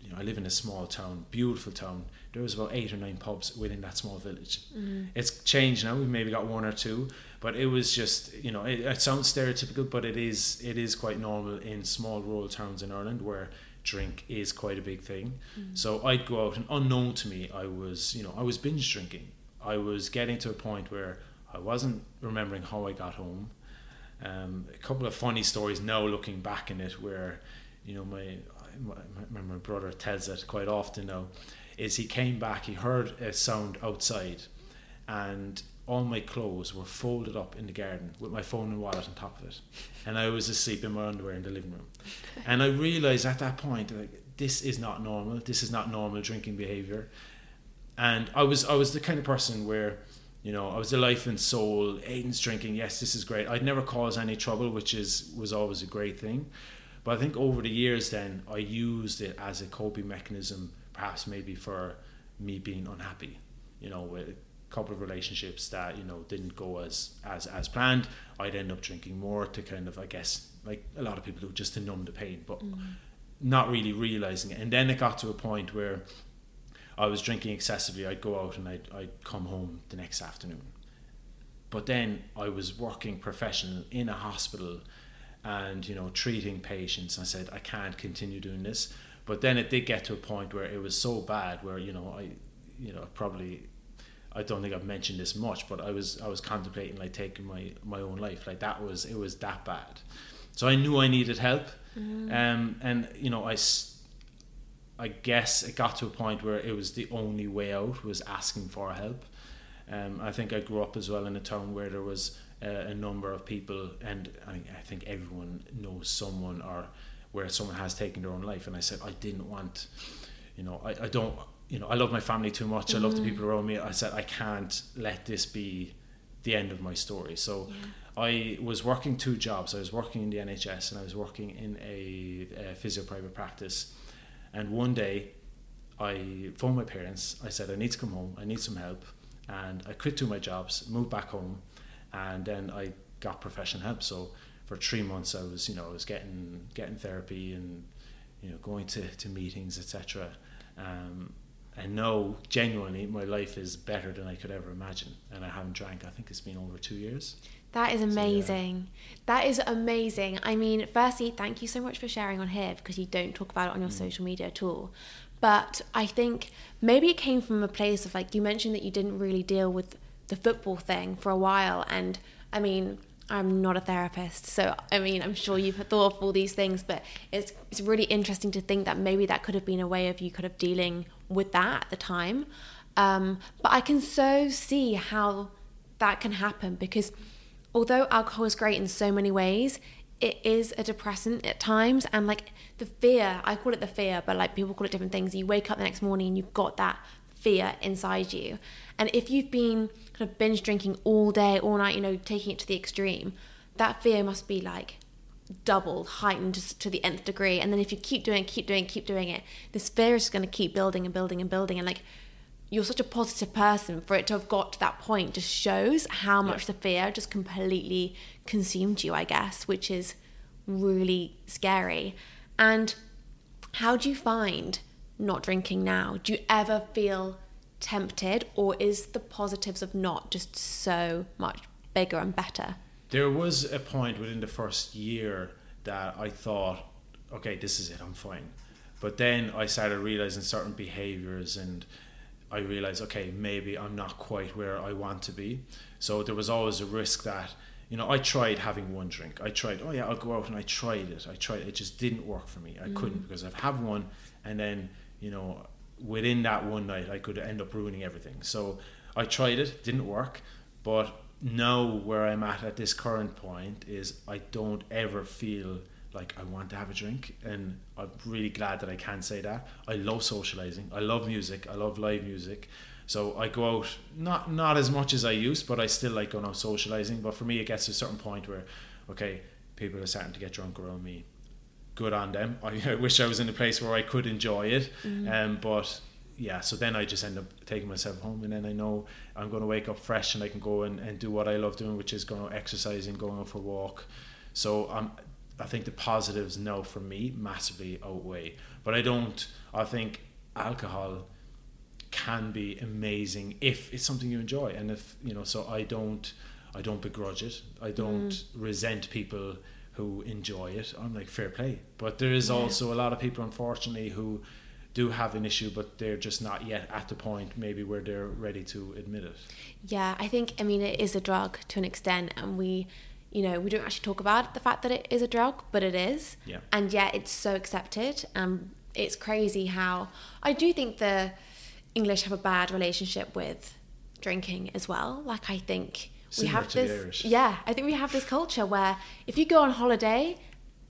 [0.03, 2.05] you know, I live in a small town, beautiful town.
[2.33, 4.61] There was about eight or nine pubs within that small village.
[4.71, 5.03] Mm-hmm.
[5.15, 5.95] It's changed now.
[5.95, 9.31] We've maybe got one or two, but it was just you know it, it sounds
[9.31, 13.49] stereotypical, but it is it is quite normal in small rural towns in Ireland where
[13.83, 15.33] drink is quite a big thing.
[15.59, 15.77] Mm.
[15.77, 18.91] So I'd go out and unknown to me, I was you know I was binge
[18.91, 19.27] drinking.
[19.63, 21.19] I was getting to a point where
[21.53, 23.49] I wasn't remembering how I got home.
[24.23, 27.41] Um, a couple of funny stories now looking back in it where
[27.85, 28.37] you know my
[28.79, 31.27] my, my, brother tells it quite often now
[31.77, 34.41] is he came back he heard a sound outside
[35.07, 39.07] and all my clothes were folded up in the garden with my phone and wallet
[39.07, 39.59] on top of it.
[40.05, 41.87] And I was asleep in my underwear in the living room.
[42.45, 45.39] And I realized at that point like this is not normal.
[45.39, 47.09] This is not normal drinking behavior.
[47.97, 49.97] And I was I was the kind of person where
[50.43, 51.99] you know I was the life and soul.
[52.05, 52.75] Aidan's drinking.
[52.75, 53.47] Yes this is great.
[53.47, 56.45] I'd never cause any trouble which is was always a great thing
[57.03, 61.27] but I think over the years then I used it as a coping mechanism perhaps
[61.27, 61.95] maybe for
[62.39, 63.37] me being unhappy
[63.79, 64.35] you know with a
[64.73, 68.07] couple of relationships that you know didn't go as as as planned.
[68.39, 71.41] I'd end up drinking more to kind of I guess like a lot of people
[71.47, 72.77] do just to numb the pain but Mm.
[73.41, 74.59] not really realizing it.
[74.59, 76.01] And then it got to a point where
[76.97, 78.05] I was drinking excessively.
[78.05, 80.61] I'd go out and I'd, I'd come home the next afternoon.
[81.71, 84.81] But then I was working professional in a hospital
[85.43, 87.17] and you know treating patients.
[87.19, 88.93] I said I can't continue doing this.
[89.25, 91.93] But then it did get to a point where it was so bad where you
[91.93, 92.29] know I
[92.79, 93.63] you know probably
[94.33, 97.45] I don't think I've mentioned this much but I was I was contemplating like taking
[97.45, 98.47] my my own life.
[98.47, 100.01] Like that was it was that bad.
[100.53, 101.67] So I knew I needed help.
[102.31, 103.57] Um, and you know I.
[104.99, 108.21] I guess it got to a point where it was the only way out was
[108.21, 109.25] asking for help.
[109.91, 112.67] Um, I think I grew up as well in a town where there was uh,
[112.67, 116.87] a number of people, and I, I think everyone knows someone or
[117.31, 118.67] where someone has taken their own life.
[118.67, 119.87] And I said I didn't want,
[120.57, 121.35] you know, I, I don't,
[121.69, 122.93] you know, I love my family too much.
[122.93, 123.77] I love the people around me.
[123.77, 125.93] I said I can't let this be
[126.43, 127.35] the end of my story.
[127.37, 127.69] So
[128.17, 129.73] I was working two jobs.
[129.73, 133.33] I was working in the NHS and I was working in a, a physio private
[133.33, 133.93] practice.
[134.53, 135.29] And one day,
[136.01, 137.39] I phoned my parents.
[137.45, 138.35] I said I need to come home.
[138.37, 139.05] I need some help,
[139.47, 141.61] and I quit two of my jobs, moved back home,
[142.13, 144.03] and then I got professional help.
[144.03, 144.31] So
[144.65, 147.83] for three months, I was you know I was getting getting therapy and
[148.41, 150.29] you know going to, to meetings, etc.
[150.77, 151.33] Um,
[151.77, 155.73] and now genuinely my life is better than I could ever imagine, and I haven't
[155.73, 156.05] drank.
[156.05, 157.37] I think it's been over two years.
[157.73, 158.87] That is amazing.
[159.27, 160.39] That is amazing.
[160.43, 163.49] I mean, firstly, thank you so much for sharing on here because you don't talk
[163.49, 164.91] about it on your social media at all.
[165.39, 166.51] But I think
[166.81, 169.71] maybe it came from a place of like you mentioned that you didn't really deal
[169.71, 169.97] with
[170.31, 171.85] the football thing for a while.
[171.89, 172.17] And
[172.51, 172.97] I mean,
[173.29, 176.83] I'm not a therapist, so I mean, I'm sure you've thought of all these things,
[176.83, 180.09] but it's it's really interesting to think that maybe that could have been a way
[180.09, 182.45] of you kind of dealing with that at the time.
[182.97, 185.49] Um, but I can so see how
[185.99, 187.11] that can happen because
[187.73, 189.79] although alcohol is great in so many ways,
[190.19, 192.05] it is a depressant at times.
[192.11, 195.11] And like the fear, I call it the fear, but like people call it different
[195.11, 195.33] things.
[195.33, 196.99] You wake up the next morning and you've got that
[197.41, 198.59] fear inside you.
[198.97, 202.53] And if you've been kind of binge drinking all day, all night, you know, taking
[202.53, 203.33] it to the extreme,
[203.77, 204.97] that fear must be like
[205.65, 207.59] doubled, heightened just to the nth degree.
[207.59, 210.43] And then if you keep doing, keep doing, keep doing it, this fear is going
[210.43, 211.77] to keep building and building and building.
[211.77, 212.01] And like
[212.69, 216.07] you're such a positive person for it to have got to that point just shows
[216.09, 218.15] how much the fear just completely
[218.45, 220.15] consumed you, I guess, which is
[220.65, 222.15] really scary.
[222.57, 222.95] And
[223.73, 224.79] how do you find
[225.21, 226.17] not drinking now?
[226.23, 227.37] Do you ever feel
[227.79, 231.59] tempted, or is the positives of not just so much
[231.93, 232.75] bigger and better?
[233.09, 235.51] There was a point within the first year
[235.83, 236.85] that I thought,
[237.33, 238.49] okay, this is it, I'm fine.
[239.01, 241.85] But then I started realizing certain behaviors and
[242.51, 245.61] I realized, okay, maybe I'm not quite where I want to be.
[245.99, 247.51] So there was always a risk that,
[247.89, 249.41] you know, I tried having one drink.
[249.41, 251.27] I tried, oh yeah, I'll go out and I tried it.
[251.29, 251.69] I tried it.
[251.69, 252.77] It just didn't work for me.
[252.79, 253.27] I couldn't mm.
[253.27, 254.05] because I've had one
[254.45, 254.89] and then,
[255.21, 255.65] you know,
[256.05, 258.35] within that one night I could end up ruining everything.
[258.41, 258.79] So
[259.15, 260.41] I tried it, didn't work.
[260.83, 265.79] But now where I'm at at this current point is I don't ever feel
[266.13, 269.41] like I want to have a drink and I'm really glad that I can say
[269.41, 269.67] that.
[269.87, 270.91] I love socializing.
[270.93, 271.67] I love music.
[271.69, 272.67] I love live music.
[273.07, 276.31] So I go out not not as much as I used, but I still like
[276.31, 277.21] going out socializing.
[277.21, 278.63] But for me it gets to a certain point where
[279.09, 279.41] okay,
[279.75, 281.25] people are starting to get drunk around me.
[281.95, 282.59] Good on them.
[282.63, 284.91] I, I wish I was in a place where I could enjoy it.
[285.05, 286.01] Um but
[286.37, 289.51] yeah, so then I just end up taking myself home and then I know I'm
[289.51, 291.77] going to wake up fresh and I can go and, and do what I love
[291.77, 294.05] doing, which is going out exercising, going out for a walk.
[294.53, 295.11] So um,
[295.59, 298.55] I think the positives now for me massively outweigh.
[298.83, 299.47] But I don't.
[299.73, 300.21] I think
[300.55, 301.27] alcohol
[302.09, 305.43] can be amazing if it's something you enjoy, and if you know.
[305.43, 306.33] So I don't.
[306.73, 307.61] I don't begrudge it.
[307.81, 308.43] I don't mm.
[308.55, 309.57] resent people
[309.93, 310.93] who enjoy it.
[310.99, 311.79] I'm like fair play.
[311.97, 312.55] But there is yeah.
[312.55, 314.41] also a lot of people, unfortunately, who
[314.93, 318.27] do have an issue, but they're just not yet at the point maybe where they're
[318.27, 319.35] ready to admit it.
[319.85, 322.87] Yeah, I think I mean it is a drug to an extent, and we,
[323.31, 325.83] you know, we don't actually talk about the fact that it is a drug, but
[325.83, 326.35] it is.
[326.45, 326.57] Yeah.
[326.71, 330.09] And yet it's so accepted, and it's crazy how
[330.43, 331.31] I do think the
[331.95, 333.73] English have a bad relationship with
[334.19, 335.21] drinking as well.
[335.25, 337.25] Like I think we have this.
[337.25, 340.37] Yeah, I think we have this culture where if you go on holiday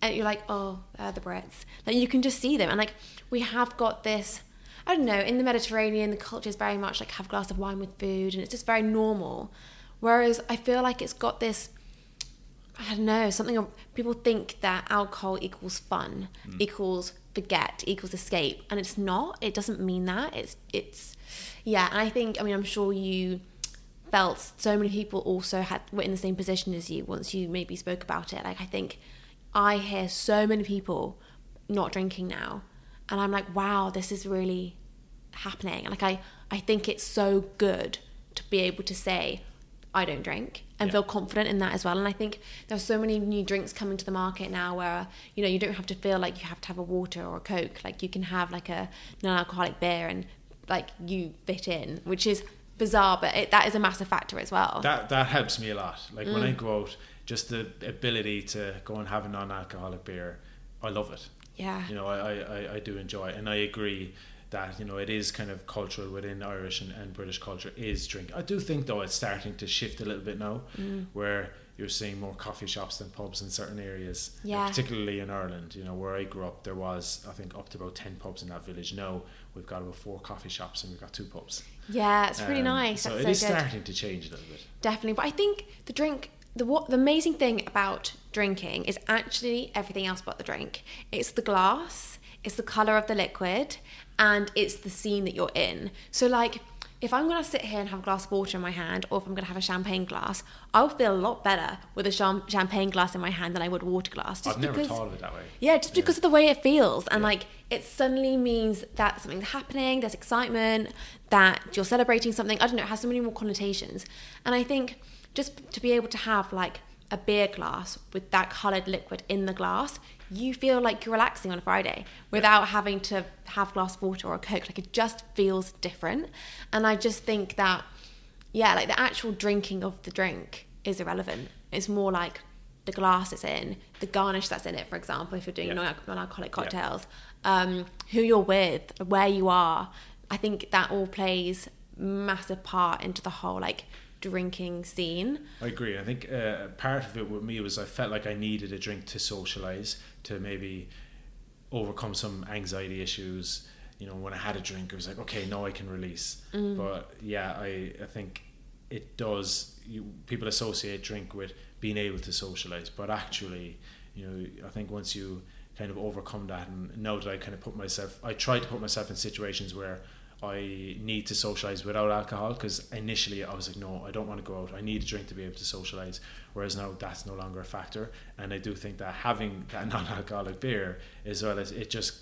[0.01, 2.93] and you're like, oh, they're the Brits, like you can just see them, and like
[3.29, 4.41] we have got this.
[4.85, 5.19] I don't know.
[5.19, 7.97] In the Mediterranean, the culture is very much like have a glass of wine with
[7.97, 9.51] food, and it's just very normal.
[9.99, 11.69] Whereas I feel like it's got this.
[12.79, 13.67] I don't know something.
[13.93, 16.59] People think that alcohol equals fun, mm.
[16.59, 19.37] equals forget, equals escape, and it's not.
[19.41, 20.35] It doesn't mean that.
[20.35, 21.15] It's it's
[21.63, 21.87] yeah.
[21.91, 22.39] And I think.
[22.39, 23.41] I mean, I'm sure you
[24.11, 27.47] felt so many people also had were in the same position as you once you
[27.47, 28.43] maybe spoke about it.
[28.43, 28.99] Like I think
[29.53, 31.17] I hear so many people
[31.69, 32.63] not drinking now
[33.09, 34.77] and I'm like, wow, this is really
[35.31, 35.85] happening.
[35.85, 37.99] Like I, I think it's so good
[38.35, 39.43] to be able to say,
[39.93, 40.93] I don't drink and yeah.
[40.93, 41.97] feel confident in that as well.
[41.97, 42.39] And I think
[42.69, 45.73] there's so many new drinks coming to the market now where, you know, you don't
[45.73, 47.83] have to feel like you have to have a water or a Coke.
[47.83, 48.89] Like you can have like a
[49.21, 50.25] non-alcoholic beer and
[50.69, 52.43] like you fit in, which is
[52.81, 54.81] bizarre, but it, that is a massive factor as well.
[54.83, 55.99] That, that helps me a lot.
[56.13, 56.33] Like mm.
[56.33, 57.61] when I go out, just the
[57.95, 60.39] ability to go and have a non-alcoholic beer,
[60.81, 61.23] I love it
[61.57, 63.35] yeah you know I, I, I do enjoy it.
[63.35, 64.13] and I agree
[64.51, 68.05] that you know it is kind of cultural within Irish and, and British culture is
[68.05, 68.31] drink.
[68.35, 71.05] I do think though it's starting to shift a little bit now, mm.
[71.13, 74.37] where you're seeing more coffee shops than pubs in certain areas.
[74.43, 74.67] Yeah.
[74.67, 77.77] particularly in Ireland, you know where I grew up, there was I think up to
[77.77, 78.93] about ten pubs in that village.
[78.93, 79.21] Now
[79.55, 81.63] we've got about four coffee shops and we've got two pubs.
[81.91, 83.01] Yeah, it's pretty um, nice.
[83.01, 83.59] So That's it so is good.
[83.59, 84.65] starting to change a little bit.
[84.81, 89.71] Definitely, but I think the drink the what the amazing thing about drinking is actually
[89.75, 90.83] everything else but the drink.
[91.11, 93.77] It's the glass, it's the color of the liquid,
[94.19, 95.91] and it's the scene that you're in.
[96.11, 96.59] So like
[97.01, 99.17] if I'm gonna sit here and have a glass of water in my hand, or
[99.17, 102.91] if I'm gonna have a champagne glass, I'll feel a lot better with a champagne
[102.91, 104.41] glass in my hand than I would water glass.
[104.41, 105.41] Just I've never because, thought of it that way.
[105.59, 106.01] Yeah, just yeah.
[106.01, 107.27] because of the way it feels, and yeah.
[107.27, 110.01] like it suddenly means that something's happening.
[110.01, 110.89] There's excitement,
[111.31, 112.59] that you're celebrating something.
[112.59, 112.83] I don't know.
[112.83, 114.05] It has so many more connotations,
[114.45, 114.99] and I think
[115.33, 119.47] just to be able to have like a beer glass with that coloured liquid in
[119.47, 119.99] the glass,
[120.31, 124.27] you feel like you're relaxing on a Friday without having to have glass of water
[124.27, 124.63] or a Coke.
[124.69, 126.29] Like it just feels different.
[126.71, 127.83] And I just think that,
[128.53, 131.49] yeah, like the actual drinking of the drink is irrelevant.
[131.71, 132.41] It's more like
[132.85, 135.93] the glass it's in, the garnish that's in it, for example, if you're doing yeah.
[136.07, 137.05] non alcoholic cocktails,
[137.43, 137.61] yeah.
[137.61, 139.91] um, who you're with, where you are.
[140.29, 143.83] I think that all plays massive part into the whole like
[144.21, 145.39] drinking scene.
[145.61, 145.97] I agree.
[145.97, 148.79] I think uh, part of it with me was I felt like I needed a
[148.79, 150.89] drink to socialize, to maybe
[151.71, 153.67] overcome some anxiety issues.
[153.97, 156.41] You know, when I had a drink, it was like, okay, now I can release.
[156.53, 156.77] Mm.
[156.77, 158.43] But yeah, I, I think
[158.89, 159.79] it does.
[159.85, 163.77] You, people associate drink with being able to socialize, but actually,
[164.15, 165.41] you know, I think once you
[165.77, 168.67] kind of overcome that, and know that I kind of put myself, I try to
[168.67, 170.01] put myself in situations where
[170.43, 174.43] I need to socialize without alcohol because initially I was like, no, I don't want
[174.43, 174.73] to go out.
[174.73, 176.19] I need a drink to be able to socialize.
[176.53, 180.59] Whereas now that's no longer a factor, and I do think that having that non-alcoholic
[180.59, 182.15] beer as well as it just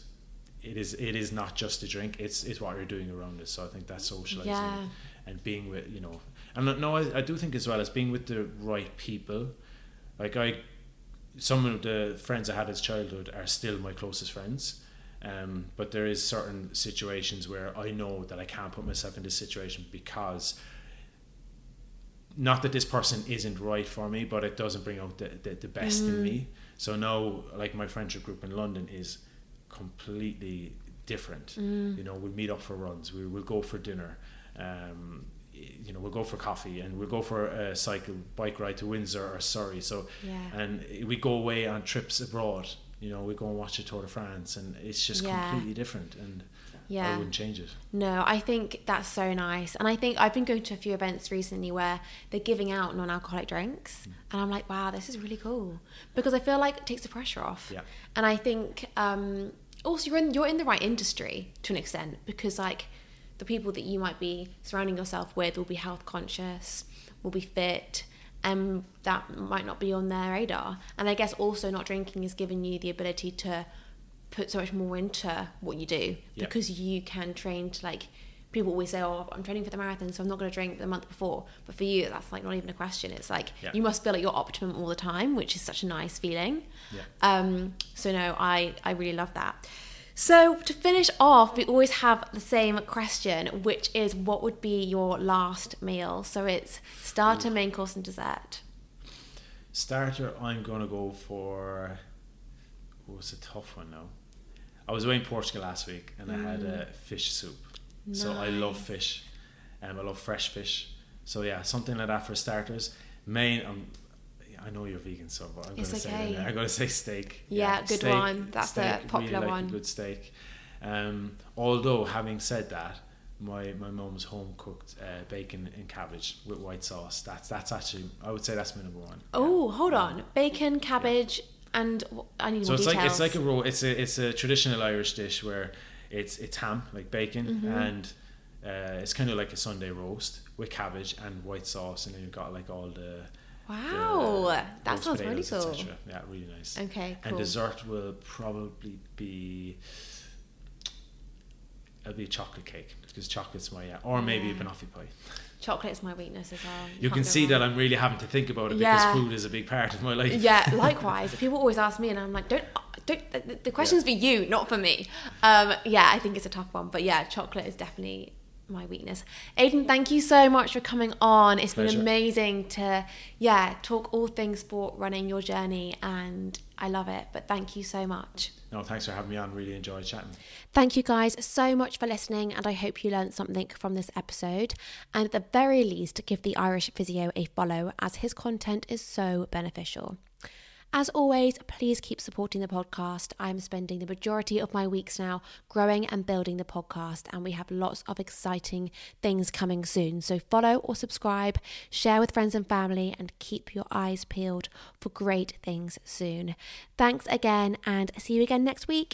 [0.61, 2.17] it is it is not just a drink.
[2.19, 3.47] It's it's what you're doing around it.
[3.47, 4.83] So I think that's socializing yeah.
[5.25, 6.19] and being with you know,
[6.55, 9.47] and no, I, I do think as well as being with the right people.
[10.17, 10.57] Like I,
[11.37, 14.81] some of the friends I had as childhood are still my closest friends
[15.21, 19.23] um, but there is certain situations where I know that I can't put myself in
[19.23, 20.59] this situation because
[22.37, 25.55] not that this person isn't right for me, but it doesn't bring out the, the,
[25.55, 26.07] the best mm.
[26.09, 26.47] in me.
[26.77, 29.17] So now, like my friendship group in London is
[29.67, 30.73] completely
[31.05, 31.57] different.
[31.59, 31.97] Mm.
[31.97, 34.17] You know, we'll meet up for runs, we will go for dinner.
[34.57, 38.77] Um, you know, we'll go for coffee and we'll go for a cycle bike ride
[38.77, 39.81] to Windsor or Surrey.
[39.81, 40.61] So, yeah.
[40.61, 42.69] and we go away on trips abroad
[42.99, 45.49] you know, we go and watch the Tour de France, and it's just yeah.
[45.49, 46.15] completely different.
[46.15, 46.43] And
[46.89, 47.13] yeah.
[47.13, 47.69] I wouldn't change it.
[47.93, 49.75] No, I think that's so nice.
[49.75, 52.95] And I think I've been going to a few events recently where they're giving out
[52.97, 54.01] non alcoholic drinks.
[54.01, 54.13] Mm.
[54.31, 55.79] And I'm like, wow, this is really cool.
[56.15, 57.69] Because I feel like it takes the pressure off.
[57.73, 57.81] Yeah.
[58.15, 59.51] And I think um,
[59.85, 62.87] also you're in, you're in the right industry to an extent because, like,
[63.37, 66.85] the people that you might be surrounding yourself with will be health conscious,
[67.23, 68.03] will be fit,
[68.43, 70.79] and that might not be on their radar.
[70.97, 73.65] And I guess also not drinking is giving you the ability to
[74.31, 78.03] put so much more into what you do because you can train to like
[78.51, 80.77] people always say oh i'm training for the marathon so i'm not going to drink
[80.79, 83.71] the month before but for you that's like not even a question it's like Yeah.
[83.73, 86.63] you must feel at your optimum all the time which is such a nice feeling
[86.91, 87.01] Yeah.
[87.21, 89.67] um so no i i really love that
[90.27, 94.77] so to finish off we always have the same question which is what would be
[94.95, 98.51] your last meal so it's starter main course and dessert
[99.71, 101.97] Starter, I'm going to go for.
[103.07, 104.07] Oh, it's a tough one now.
[104.87, 107.55] I was away in Portugal last week and I had a fish soup.
[108.11, 108.87] So I love Nice.
[108.87, 109.23] fish.
[109.83, 110.89] Um, I love fresh fish.
[111.23, 112.95] So yeah, something like that for starters.
[113.27, 113.85] Main, um,
[114.65, 116.37] I know you're vegan, so but I'm gonna say okay.
[116.37, 117.45] I'm going to say steak.
[117.49, 118.47] Yeah, good steak- one.
[118.51, 119.65] That's a popular really like one.
[119.65, 120.33] A good steak.
[120.81, 122.97] Um, although having said that,
[123.39, 127.21] my my mum's home cooked uh, bacon and cabbage with white sauce.
[127.21, 129.21] That's that's actually I would say that's my number one.
[129.33, 131.41] oh hold on bacon cabbage
[131.73, 132.03] and
[132.39, 133.61] i need So more it's details like it's like a roll.
[133.63, 135.71] It's a it's a traditional Irish dish where
[136.11, 137.67] it's it's ham like bacon Mm-hmm.
[137.67, 138.13] and
[138.65, 142.21] uh, it's kind of like a Sunday roast with cabbage and white sauce, and then
[142.23, 143.21] you've got like all the
[143.69, 145.75] wow the that roast sounds really cool.
[146.07, 146.77] Yeah, really nice.
[146.79, 149.77] okay And dessert will probably be
[152.05, 154.59] it'll be a chocolate cake because chocolate's my yeah, or maybe a Yeah.
[154.61, 155.07] banoffee pie.
[155.61, 157.49] Chocolate's my weakness as well You can't can see wrong.
[157.49, 158.95] that I'm really having to think about it Yeah.
[158.95, 160.33] because food is a big part of my life.
[160.33, 162.63] yeah likewise people always ask me and i'm like don't
[163.05, 165.05] don't the, the question's for you not for me
[165.43, 168.31] um yeah i think it's a tough one but yeah chocolate is definitely
[168.69, 169.23] my weakness
[169.57, 173.05] Aidan thank you so much for coming on It's been amazing to
[173.37, 177.83] yeah talk all things sport running your journey and i love it but thank you
[177.83, 179.51] so much No, thanks for having me on.
[179.55, 180.29] Really enjoyed chatting.
[180.73, 184.11] Thank you guys so much for listening, and I hope you learned something from this
[184.15, 184.75] episode.
[185.11, 189.01] And at the very least, give the Irish Physio a follow as his content is
[189.01, 190.17] so beneficial.
[190.91, 193.33] As always, please keep supporting the podcast.
[193.39, 197.51] I'm spending the majority of my weeks now growing and building the podcast, and we
[197.51, 198.89] have lots of exciting
[199.21, 200.21] things coming soon.
[200.21, 201.59] So, follow or subscribe,
[201.91, 204.69] share with friends and family, and keep your eyes peeled
[204.99, 206.55] for great things soon.
[206.97, 209.13] Thanks again, and see you again next week.